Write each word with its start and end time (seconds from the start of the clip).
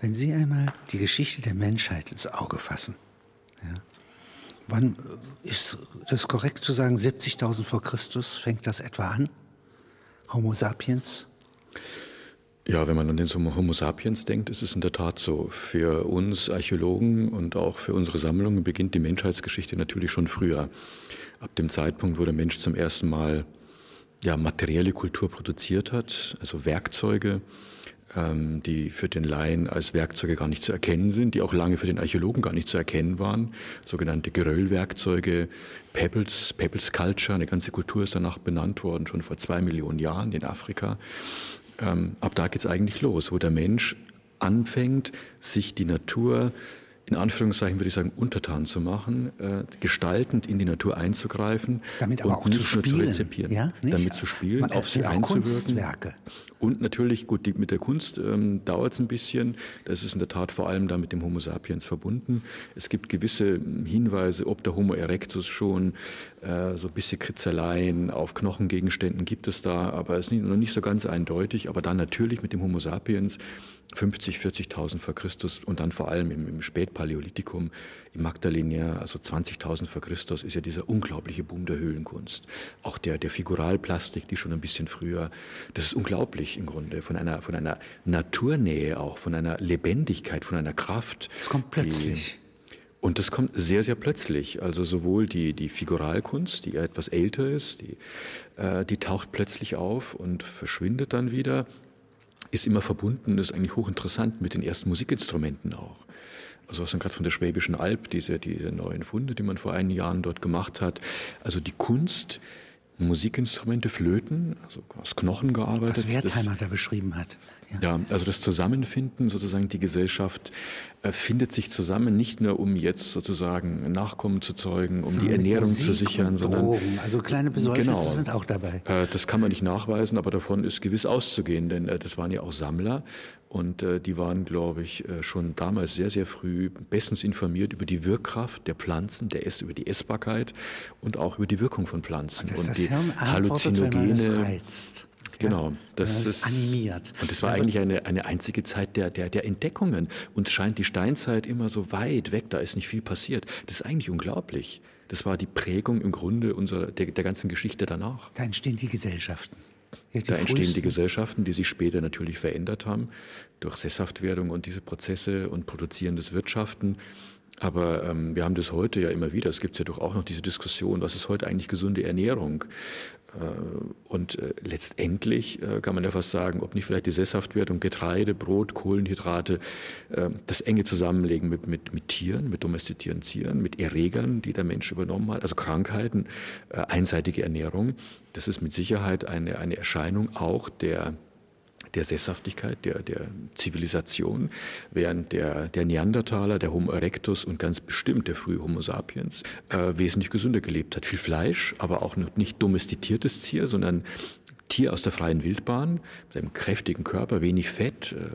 Wenn 0.00 0.14
Sie 0.14 0.32
einmal 0.32 0.72
die 0.92 0.98
Geschichte 0.98 1.42
der 1.42 1.54
Menschheit 1.54 2.10
ins 2.10 2.26
Auge 2.26 2.58
fassen, 2.58 2.96
ja, 3.62 3.82
wann 4.66 4.96
ist 5.42 5.76
das 6.08 6.26
korrekt 6.26 6.64
zu 6.64 6.72
sagen, 6.72 6.96
70.000 6.96 7.62
vor 7.64 7.82
Christus 7.82 8.36
fängt 8.36 8.66
das 8.66 8.80
etwa 8.80 9.08
an? 9.08 9.28
Homo 10.32 10.54
sapiens? 10.54 11.26
Ja, 12.66 12.86
wenn 12.86 12.96
man 12.96 13.10
an 13.10 13.16
den 13.16 13.28
Homo 13.28 13.72
sapiens 13.72 14.24
denkt, 14.24 14.48
ist 14.48 14.62
es 14.62 14.74
in 14.74 14.80
der 14.80 14.92
Tat 14.92 15.18
so. 15.18 15.48
Für 15.48 16.06
uns 16.06 16.48
Archäologen 16.48 17.30
und 17.30 17.56
auch 17.56 17.78
für 17.78 17.94
unsere 17.94 18.18
Sammlungen 18.18 18.62
beginnt 18.64 18.94
die 18.94 19.00
Menschheitsgeschichte 19.00 19.76
natürlich 19.76 20.10
schon 20.10 20.28
früher. 20.28 20.70
Ab 21.40 21.54
dem 21.56 21.68
Zeitpunkt, 21.68 22.18
wo 22.18 22.24
der 22.24 22.34
Mensch 22.34 22.56
zum 22.56 22.74
ersten 22.74 23.10
Mal 23.10 23.44
ja, 24.22 24.36
materielle 24.36 24.92
Kultur 24.92 25.28
produziert 25.30 25.92
hat, 25.92 26.36
also 26.40 26.64
Werkzeuge, 26.64 27.40
die 28.16 28.90
für 28.90 29.08
den 29.08 29.22
Laien 29.22 29.68
als 29.68 29.94
Werkzeuge 29.94 30.34
gar 30.34 30.48
nicht 30.48 30.64
zu 30.64 30.72
erkennen 30.72 31.12
sind, 31.12 31.34
die 31.36 31.42
auch 31.42 31.52
lange 31.52 31.76
für 31.76 31.86
den 31.86 32.00
Archäologen 32.00 32.42
gar 32.42 32.52
nicht 32.52 32.66
zu 32.66 32.76
erkennen 32.76 33.20
waren, 33.20 33.54
sogenannte 33.86 34.32
Geröllwerkzeuge, 34.32 35.48
Pebbles, 35.92 36.52
Pebbles 36.52 36.92
Culture, 36.92 37.36
eine 37.36 37.46
ganze 37.46 37.70
Kultur 37.70 38.02
ist 38.02 38.16
danach 38.16 38.38
benannt 38.38 38.82
worden, 38.82 39.06
schon 39.06 39.22
vor 39.22 39.36
zwei 39.36 39.62
Millionen 39.62 40.00
Jahren 40.00 40.32
in 40.32 40.42
Afrika. 40.42 40.98
Ähm, 41.78 42.16
ab 42.20 42.34
da 42.34 42.48
geht 42.48 42.60
es 42.60 42.66
eigentlich 42.66 43.00
los, 43.00 43.30
wo 43.30 43.38
der 43.38 43.50
Mensch 43.50 43.94
anfängt, 44.40 45.12
sich 45.38 45.74
die 45.74 45.84
Natur 45.84 46.52
in 47.06 47.16
Anführungszeichen 47.16 47.78
würde 47.78 47.88
ich 47.88 47.94
sagen, 47.94 48.12
untertan 48.14 48.66
zu 48.66 48.80
machen, 48.80 49.32
äh, 49.40 49.64
gestaltend 49.80 50.46
in 50.46 50.60
die 50.60 50.64
Natur 50.64 50.96
einzugreifen. 50.96 51.82
Damit 51.98 52.22
aber 52.22 52.38
auch 52.38 52.48
zu 52.48 52.60
spielen. 52.60 52.84
Zu 52.84 52.96
rezipieren. 52.98 53.52
Ja, 53.52 53.72
damit 53.82 54.14
zu 54.14 54.26
spielen, 54.26 54.60
Man, 54.60 54.70
auf 54.70 54.88
sie 54.88 55.04
einzuwirken. 55.04 55.42
Kunstwerke. 55.42 56.14
Und 56.60 56.82
natürlich, 56.82 57.26
gut, 57.26 57.46
die, 57.46 57.54
mit 57.54 57.70
der 57.70 57.78
Kunst 57.78 58.18
ähm, 58.18 58.64
dauert 58.66 58.92
es 58.92 59.00
ein 59.00 59.08
bisschen. 59.08 59.56
Das 59.86 60.02
ist 60.02 60.12
in 60.12 60.18
der 60.18 60.28
Tat 60.28 60.52
vor 60.52 60.68
allem 60.68 60.88
da 60.88 60.98
mit 60.98 61.10
dem 61.10 61.22
Homo 61.22 61.40
sapiens 61.40 61.86
verbunden. 61.86 62.42
Es 62.74 62.90
gibt 62.90 63.08
gewisse 63.08 63.58
Hinweise, 63.84 64.46
ob 64.46 64.62
der 64.62 64.76
Homo 64.76 64.92
erectus 64.92 65.46
schon 65.46 65.94
äh, 66.42 66.76
so 66.76 66.88
ein 66.88 66.94
bisschen 66.94 67.18
Kritzeleien 67.18 68.10
auf 68.10 68.34
Knochengegenständen 68.34 69.24
gibt 69.24 69.48
es 69.48 69.62
da, 69.62 69.90
aber 69.90 70.18
es 70.18 70.30
ist 70.30 70.42
noch 70.42 70.56
nicht 70.56 70.72
so 70.72 70.82
ganz 70.82 71.06
eindeutig. 71.06 71.70
Aber 71.70 71.80
dann 71.80 71.96
natürlich 71.96 72.42
mit 72.42 72.52
dem 72.52 72.62
Homo 72.62 72.78
sapiens 72.78 73.38
50, 73.94 74.38
40.000 74.38 74.98
vor 74.98 75.14
Christus 75.14 75.60
und 75.64 75.80
dann 75.80 75.92
vor 75.92 76.08
allem 76.08 76.30
im, 76.30 76.48
im 76.48 76.62
Spätpaläolithikum, 76.62 77.70
im 78.14 78.22
Magdalénien, 78.22 78.98
also 78.98 79.18
20.000 79.18 79.86
vor 79.86 80.02
Christus, 80.02 80.42
ist 80.42 80.54
ja 80.54 80.60
dieser 80.60 80.88
unglaubliche 80.88 81.44
Boom 81.44 81.66
der 81.66 81.78
Höhlenkunst. 81.78 82.46
Auch 82.82 82.98
der, 82.98 83.18
der 83.18 83.30
Figuralplastik, 83.30 84.28
die 84.28 84.36
schon 84.36 84.52
ein 84.52 84.60
bisschen 84.60 84.86
früher, 84.88 85.30
das 85.74 85.86
ist 85.86 85.94
unglaublich 85.94 86.56
im 86.56 86.66
Grunde, 86.66 87.02
von 87.02 87.16
einer, 87.16 87.42
von 87.42 87.54
einer 87.54 87.78
Naturnähe 88.04 88.98
auch, 88.98 89.18
von 89.18 89.34
einer 89.34 89.58
Lebendigkeit, 89.58 90.44
von 90.44 90.58
einer 90.58 90.72
Kraft. 90.72 91.28
Das 91.36 91.48
kommt 91.48 91.70
plötzlich. 91.70 92.34
Die, 92.34 92.76
und 93.00 93.18
das 93.18 93.30
kommt 93.30 93.52
sehr, 93.54 93.82
sehr 93.82 93.94
plötzlich. 93.94 94.62
Also 94.62 94.84
sowohl 94.84 95.26
die, 95.26 95.54
die 95.54 95.68
Figuralkunst, 95.68 96.66
die 96.66 96.76
etwas 96.76 97.08
älter 97.08 97.48
ist, 97.48 97.80
die, 97.80 97.96
äh, 98.56 98.84
die 98.84 98.98
taucht 98.98 99.32
plötzlich 99.32 99.76
auf 99.76 100.14
und 100.14 100.42
verschwindet 100.42 101.12
dann 101.12 101.30
wieder 101.30 101.66
ist 102.50 102.66
immer 102.66 102.80
verbunden, 102.80 103.38
ist 103.38 103.52
eigentlich 103.52 103.76
hochinteressant 103.76 104.40
mit 104.40 104.54
den 104.54 104.62
ersten 104.62 104.88
Musikinstrumenten 104.88 105.74
auch. 105.74 106.04
Also 106.68 106.82
was 106.82 106.92
dann 106.92 107.00
gerade 107.00 107.14
von 107.14 107.24
der 107.24 107.30
Schwäbischen 107.30 107.74
Alb, 107.74 108.10
diese, 108.10 108.38
diese 108.38 108.70
neuen 108.70 109.02
Funde, 109.02 109.34
die 109.34 109.42
man 109.42 109.58
vor 109.58 109.72
einigen 109.72 109.98
Jahren 109.98 110.22
dort 110.22 110.40
gemacht 110.40 110.80
hat. 110.80 111.00
Also 111.42 111.58
die 111.60 111.72
Kunst, 111.72 112.40
Musikinstrumente, 113.00 113.88
Flöten, 113.88 114.56
also 114.64 114.82
aus 115.00 115.16
Knochen 115.16 115.52
gearbeitet. 115.52 116.04
Was 116.04 116.08
Wertheimer 116.08 116.56
da 116.56 116.68
beschrieben 116.68 117.16
hat. 117.16 117.38
Ja. 117.72 117.96
ja. 117.96 118.00
also 118.10 118.24
das 118.24 118.40
Zusammenfinden, 118.40 119.28
sozusagen 119.28 119.68
die 119.68 119.78
Gesellschaft 119.78 120.52
äh, 121.02 121.12
findet 121.12 121.52
sich 121.52 121.70
zusammen, 121.70 122.16
nicht 122.16 122.40
nur 122.40 122.58
um 122.58 122.76
jetzt 122.76 123.12
sozusagen 123.12 123.90
Nachkommen 123.92 124.40
zu 124.42 124.54
zeugen, 124.54 125.04
um 125.04 125.12
so, 125.12 125.20
die 125.20 125.30
Ernährung 125.30 125.68
Musik 125.68 125.86
zu 125.86 125.92
sichern, 125.92 126.36
sondern 126.36 126.64
Drogen. 126.64 126.98
also 127.02 127.20
kleine 127.20 127.50
Besäufnisse 127.50 127.90
genau, 127.90 128.04
sind 128.04 128.30
auch 128.30 128.44
dabei. 128.44 128.82
Äh, 128.84 129.06
das 129.10 129.26
kann 129.26 129.40
man 129.40 129.48
nicht 129.50 129.62
nachweisen, 129.62 130.18
aber 130.18 130.30
davon 130.30 130.64
ist 130.64 130.80
gewiss 130.80 131.06
auszugehen, 131.06 131.68
denn 131.68 131.88
äh, 131.88 131.98
das 131.98 132.18
waren 132.18 132.30
ja 132.30 132.42
auch 132.42 132.52
Sammler 132.52 133.02
und 133.50 133.82
äh, 133.82 133.98
die 134.00 134.16
waren, 134.16 134.44
glaube 134.44 134.82
ich, 134.82 135.08
äh, 135.08 135.24
schon 135.24 135.56
damals 135.56 135.96
sehr, 135.96 136.08
sehr 136.08 136.24
früh 136.24 136.70
bestens 136.70 137.24
informiert 137.24 137.72
über 137.72 137.84
die 137.84 138.04
Wirkkraft 138.04 138.68
der 138.68 138.76
Pflanzen, 138.76 139.28
der 139.28 139.44
Ess, 139.44 139.60
über 139.60 139.74
die 139.74 139.88
Essbarkeit 139.88 140.54
und 141.00 141.16
auch 141.16 141.36
über 141.36 141.48
die 141.48 141.58
Wirkung 141.58 141.88
von 141.88 142.04
Pflanzen. 142.04 142.48
Und, 142.48 142.58
und 142.58 142.68
das 142.68 142.76
die 142.76 142.86
Hirn 142.86 143.12
Halluzinogene. 143.20 144.38
Reizt. 144.44 145.08
Genau, 145.40 145.72
das, 145.96 146.26
ist 146.26 146.46
animiert. 146.46 147.12
Und 147.20 147.28
das 147.30 147.42
war 147.42 147.50
eigentlich 147.50 147.78
eine, 147.78 148.06
eine 148.06 148.24
einzige 148.24 148.62
Zeit 148.62 148.96
der, 148.96 149.10
der, 149.10 149.30
der 149.30 149.44
Entdeckungen. 149.44 150.08
Und 150.34 150.48
scheint 150.48 150.78
die 150.78 150.84
Steinzeit 150.84 151.44
immer 151.44 151.68
so 151.68 151.90
weit 151.90 152.30
weg, 152.30 152.50
da 152.50 152.58
ist 152.58 152.76
nicht 152.76 152.86
viel 152.86 153.02
passiert. 153.02 153.46
Das 153.66 153.80
ist 153.80 153.82
eigentlich 153.82 154.10
unglaublich. 154.10 154.80
Das 155.08 155.26
war 155.26 155.36
die 155.36 155.46
Prägung 155.46 156.02
im 156.02 156.12
Grunde 156.12 156.54
unserer, 156.54 156.92
der, 156.92 157.06
der 157.06 157.24
ganzen 157.24 157.48
Geschichte 157.48 157.84
danach. 157.84 158.30
Da 158.34 158.44
entstehen 158.44 158.76
die 158.76 158.86
Gesellschaften. 158.86 159.56
Ja, 160.12 160.20
da 160.22 160.34
entstehen 160.36 160.56
frühesten. 160.56 160.74
die 160.74 160.82
Gesellschaften, 160.82 161.44
die 161.44 161.52
sich 161.52 161.68
später 161.68 162.00
natürlich 162.00 162.38
verändert 162.38 162.86
haben 162.86 163.08
durch 163.60 163.76
Sesshaftwerdung 163.76 164.50
und 164.50 164.66
diese 164.66 164.80
Prozesse 164.80 165.48
und 165.48 165.66
produzierendes 165.66 166.32
Wirtschaften. 166.32 166.96
Aber 167.60 168.04
ähm, 168.04 168.34
wir 168.34 168.44
haben 168.44 168.54
das 168.54 168.72
heute 168.72 169.00
ja 169.00 169.10
immer 169.10 169.32
wieder. 169.32 169.50
Es 169.50 169.60
gibt 169.60 169.78
ja 169.78 169.84
doch 169.84 169.98
auch 169.98 170.14
noch 170.14 170.24
diese 170.24 170.40
Diskussion, 170.40 171.02
was 171.02 171.14
ist 171.14 171.28
heute 171.28 171.46
eigentlich 171.46 171.68
gesunde 171.68 172.02
Ernährung? 172.04 172.64
Äh, 173.38 173.44
und 174.08 174.38
äh, 174.38 174.54
letztendlich 174.62 175.62
äh, 175.62 175.80
kann 175.80 175.94
man 175.94 176.04
ja 176.04 176.10
fast 176.10 176.30
sagen, 176.30 176.60
ob 176.60 176.74
nicht 176.74 176.84
vielleicht 176.84 177.06
die 177.06 177.10
Sesshaftwerdung 177.10 177.80
Getreide, 177.80 178.34
Brot, 178.34 178.74
Kohlenhydrate, 178.74 179.60
das 180.46 180.60
enge 180.60 180.84
Zusammenlegen 180.84 181.48
mit, 181.48 181.66
mit, 181.66 181.92
mit 181.94 182.08
Tieren, 182.08 182.50
mit 182.50 182.64
domestizierten 182.64 183.22
Tieren, 183.22 183.62
mit 183.62 183.80
Erregern, 183.80 184.42
die 184.42 184.52
der 184.52 184.64
Mensch 184.64 184.90
übernommen 184.90 185.30
hat, 185.30 185.42
also 185.42 185.54
Krankheiten, 185.54 186.26
einseitige 186.70 187.42
Ernährung, 187.42 187.94
das 188.32 188.48
ist 188.48 188.60
mit 188.60 188.72
Sicherheit 188.72 189.26
eine, 189.26 189.58
eine 189.58 189.76
Erscheinung 189.76 190.34
auch 190.34 190.68
der 190.68 191.14
der 191.94 192.04
Sesshaftigkeit, 192.04 192.84
der, 192.84 193.02
der 193.02 193.28
Zivilisation, 193.54 194.50
während 194.90 195.32
der, 195.32 195.68
der 195.68 195.84
Neandertaler, 195.84 196.58
der 196.58 196.72
Homo 196.72 196.92
erectus 196.92 197.44
und 197.44 197.58
ganz 197.58 197.80
bestimmt 197.80 198.28
der 198.28 198.34
frühe 198.34 198.62
Homo 198.62 198.80
sapiens 198.80 199.42
äh, 199.68 199.92
wesentlich 199.96 200.30
gesünder 200.30 200.60
gelebt 200.60 200.96
hat. 200.96 201.06
Viel 201.06 201.18
Fleisch, 201.18 201.74
aber 201.78 202.02
auch 202.02 202.16
nicht 202.16 202.62
domestiziertes 202.62 203.42
Tier, 203.42 203.66
sondern 203.66 204.04
Tier 204.68 204.92
aus 204.92 205.02
der 205.02 205.12
freien 205.12 205.42
Wildbahn 205.42 206.00
mit 206.28 206.36
einem 206.36 206.52
kräftigen 206.52 207.04
Körper, 207.04 207.40
wenig 207.40 207.68
Fett, 207.68 208.12
äh, 208.12 208.30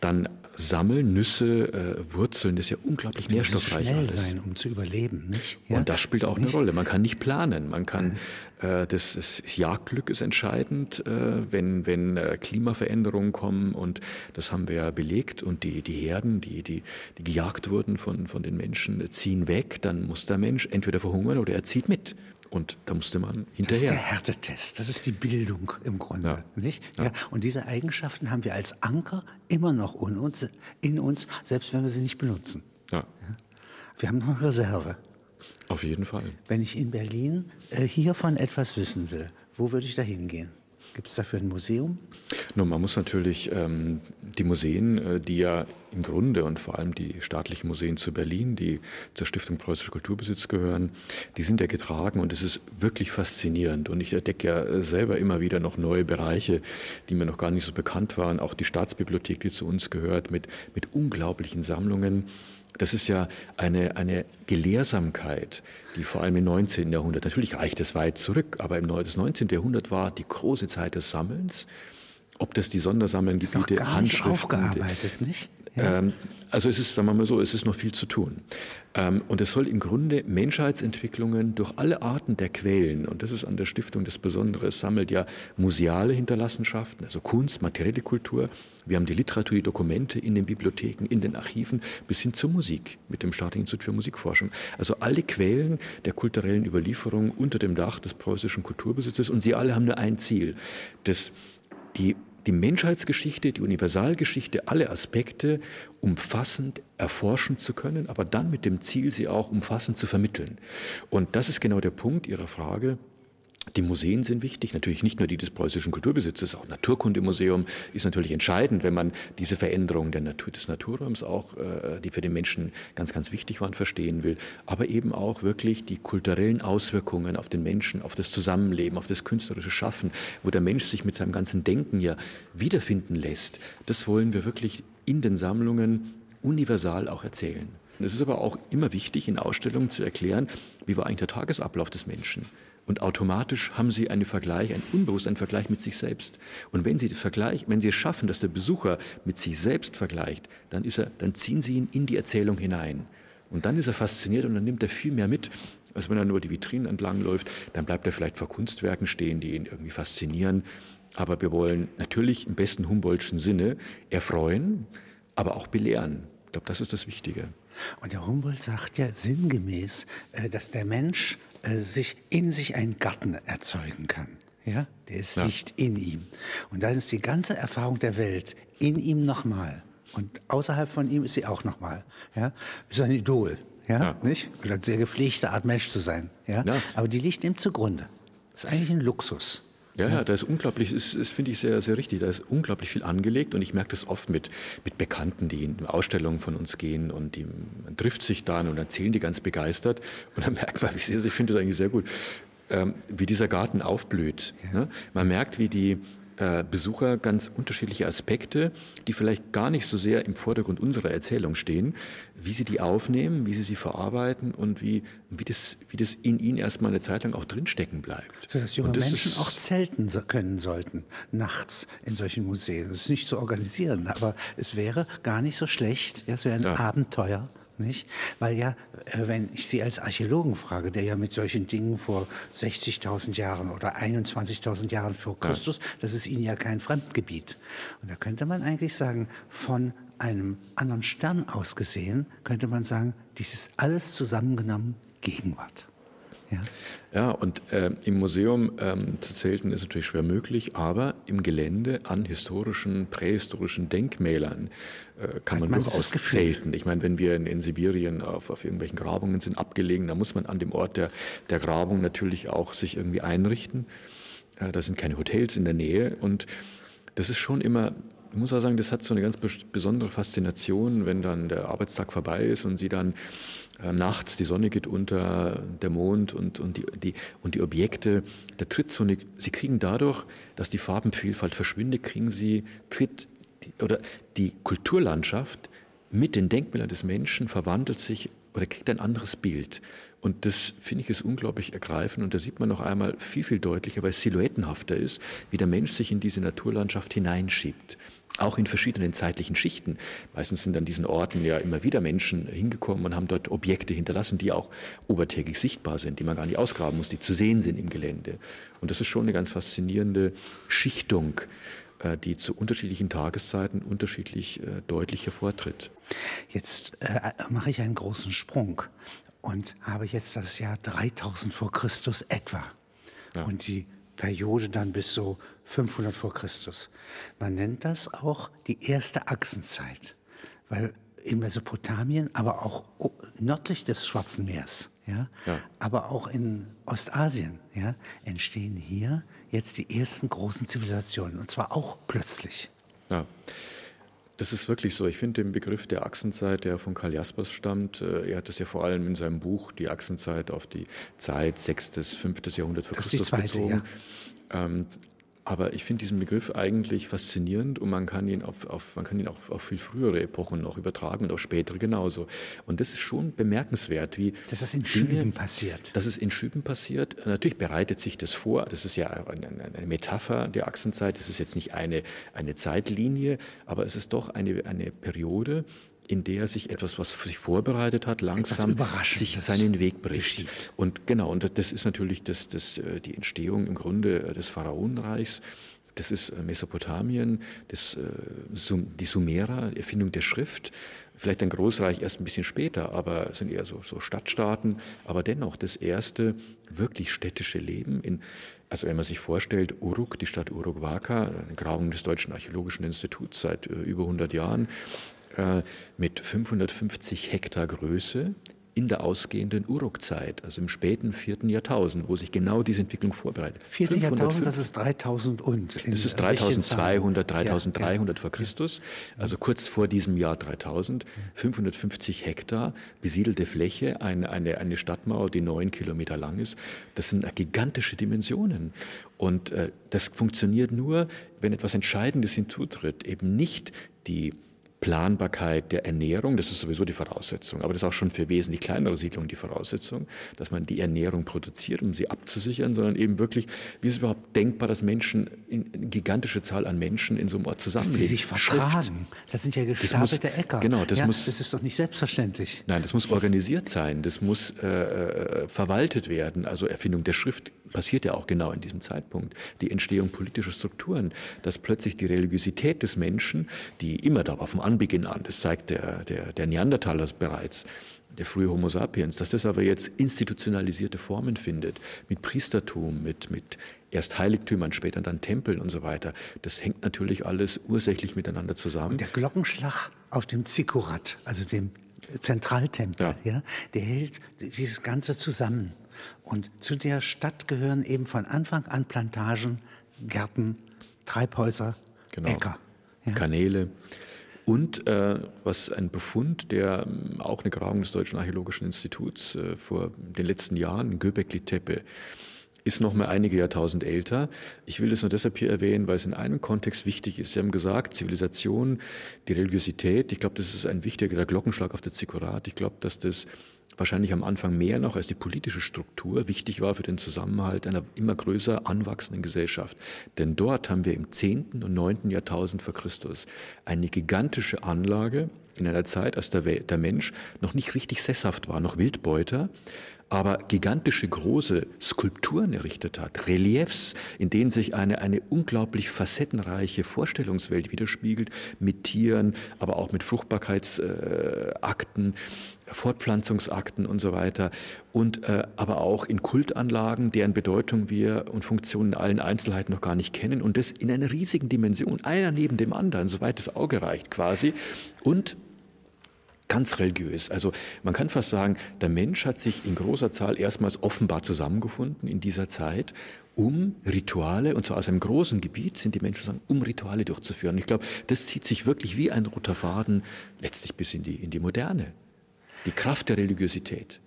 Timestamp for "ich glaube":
166.46-166.66, 510.12-510.36, 512.46-512.76, 567.56-567.84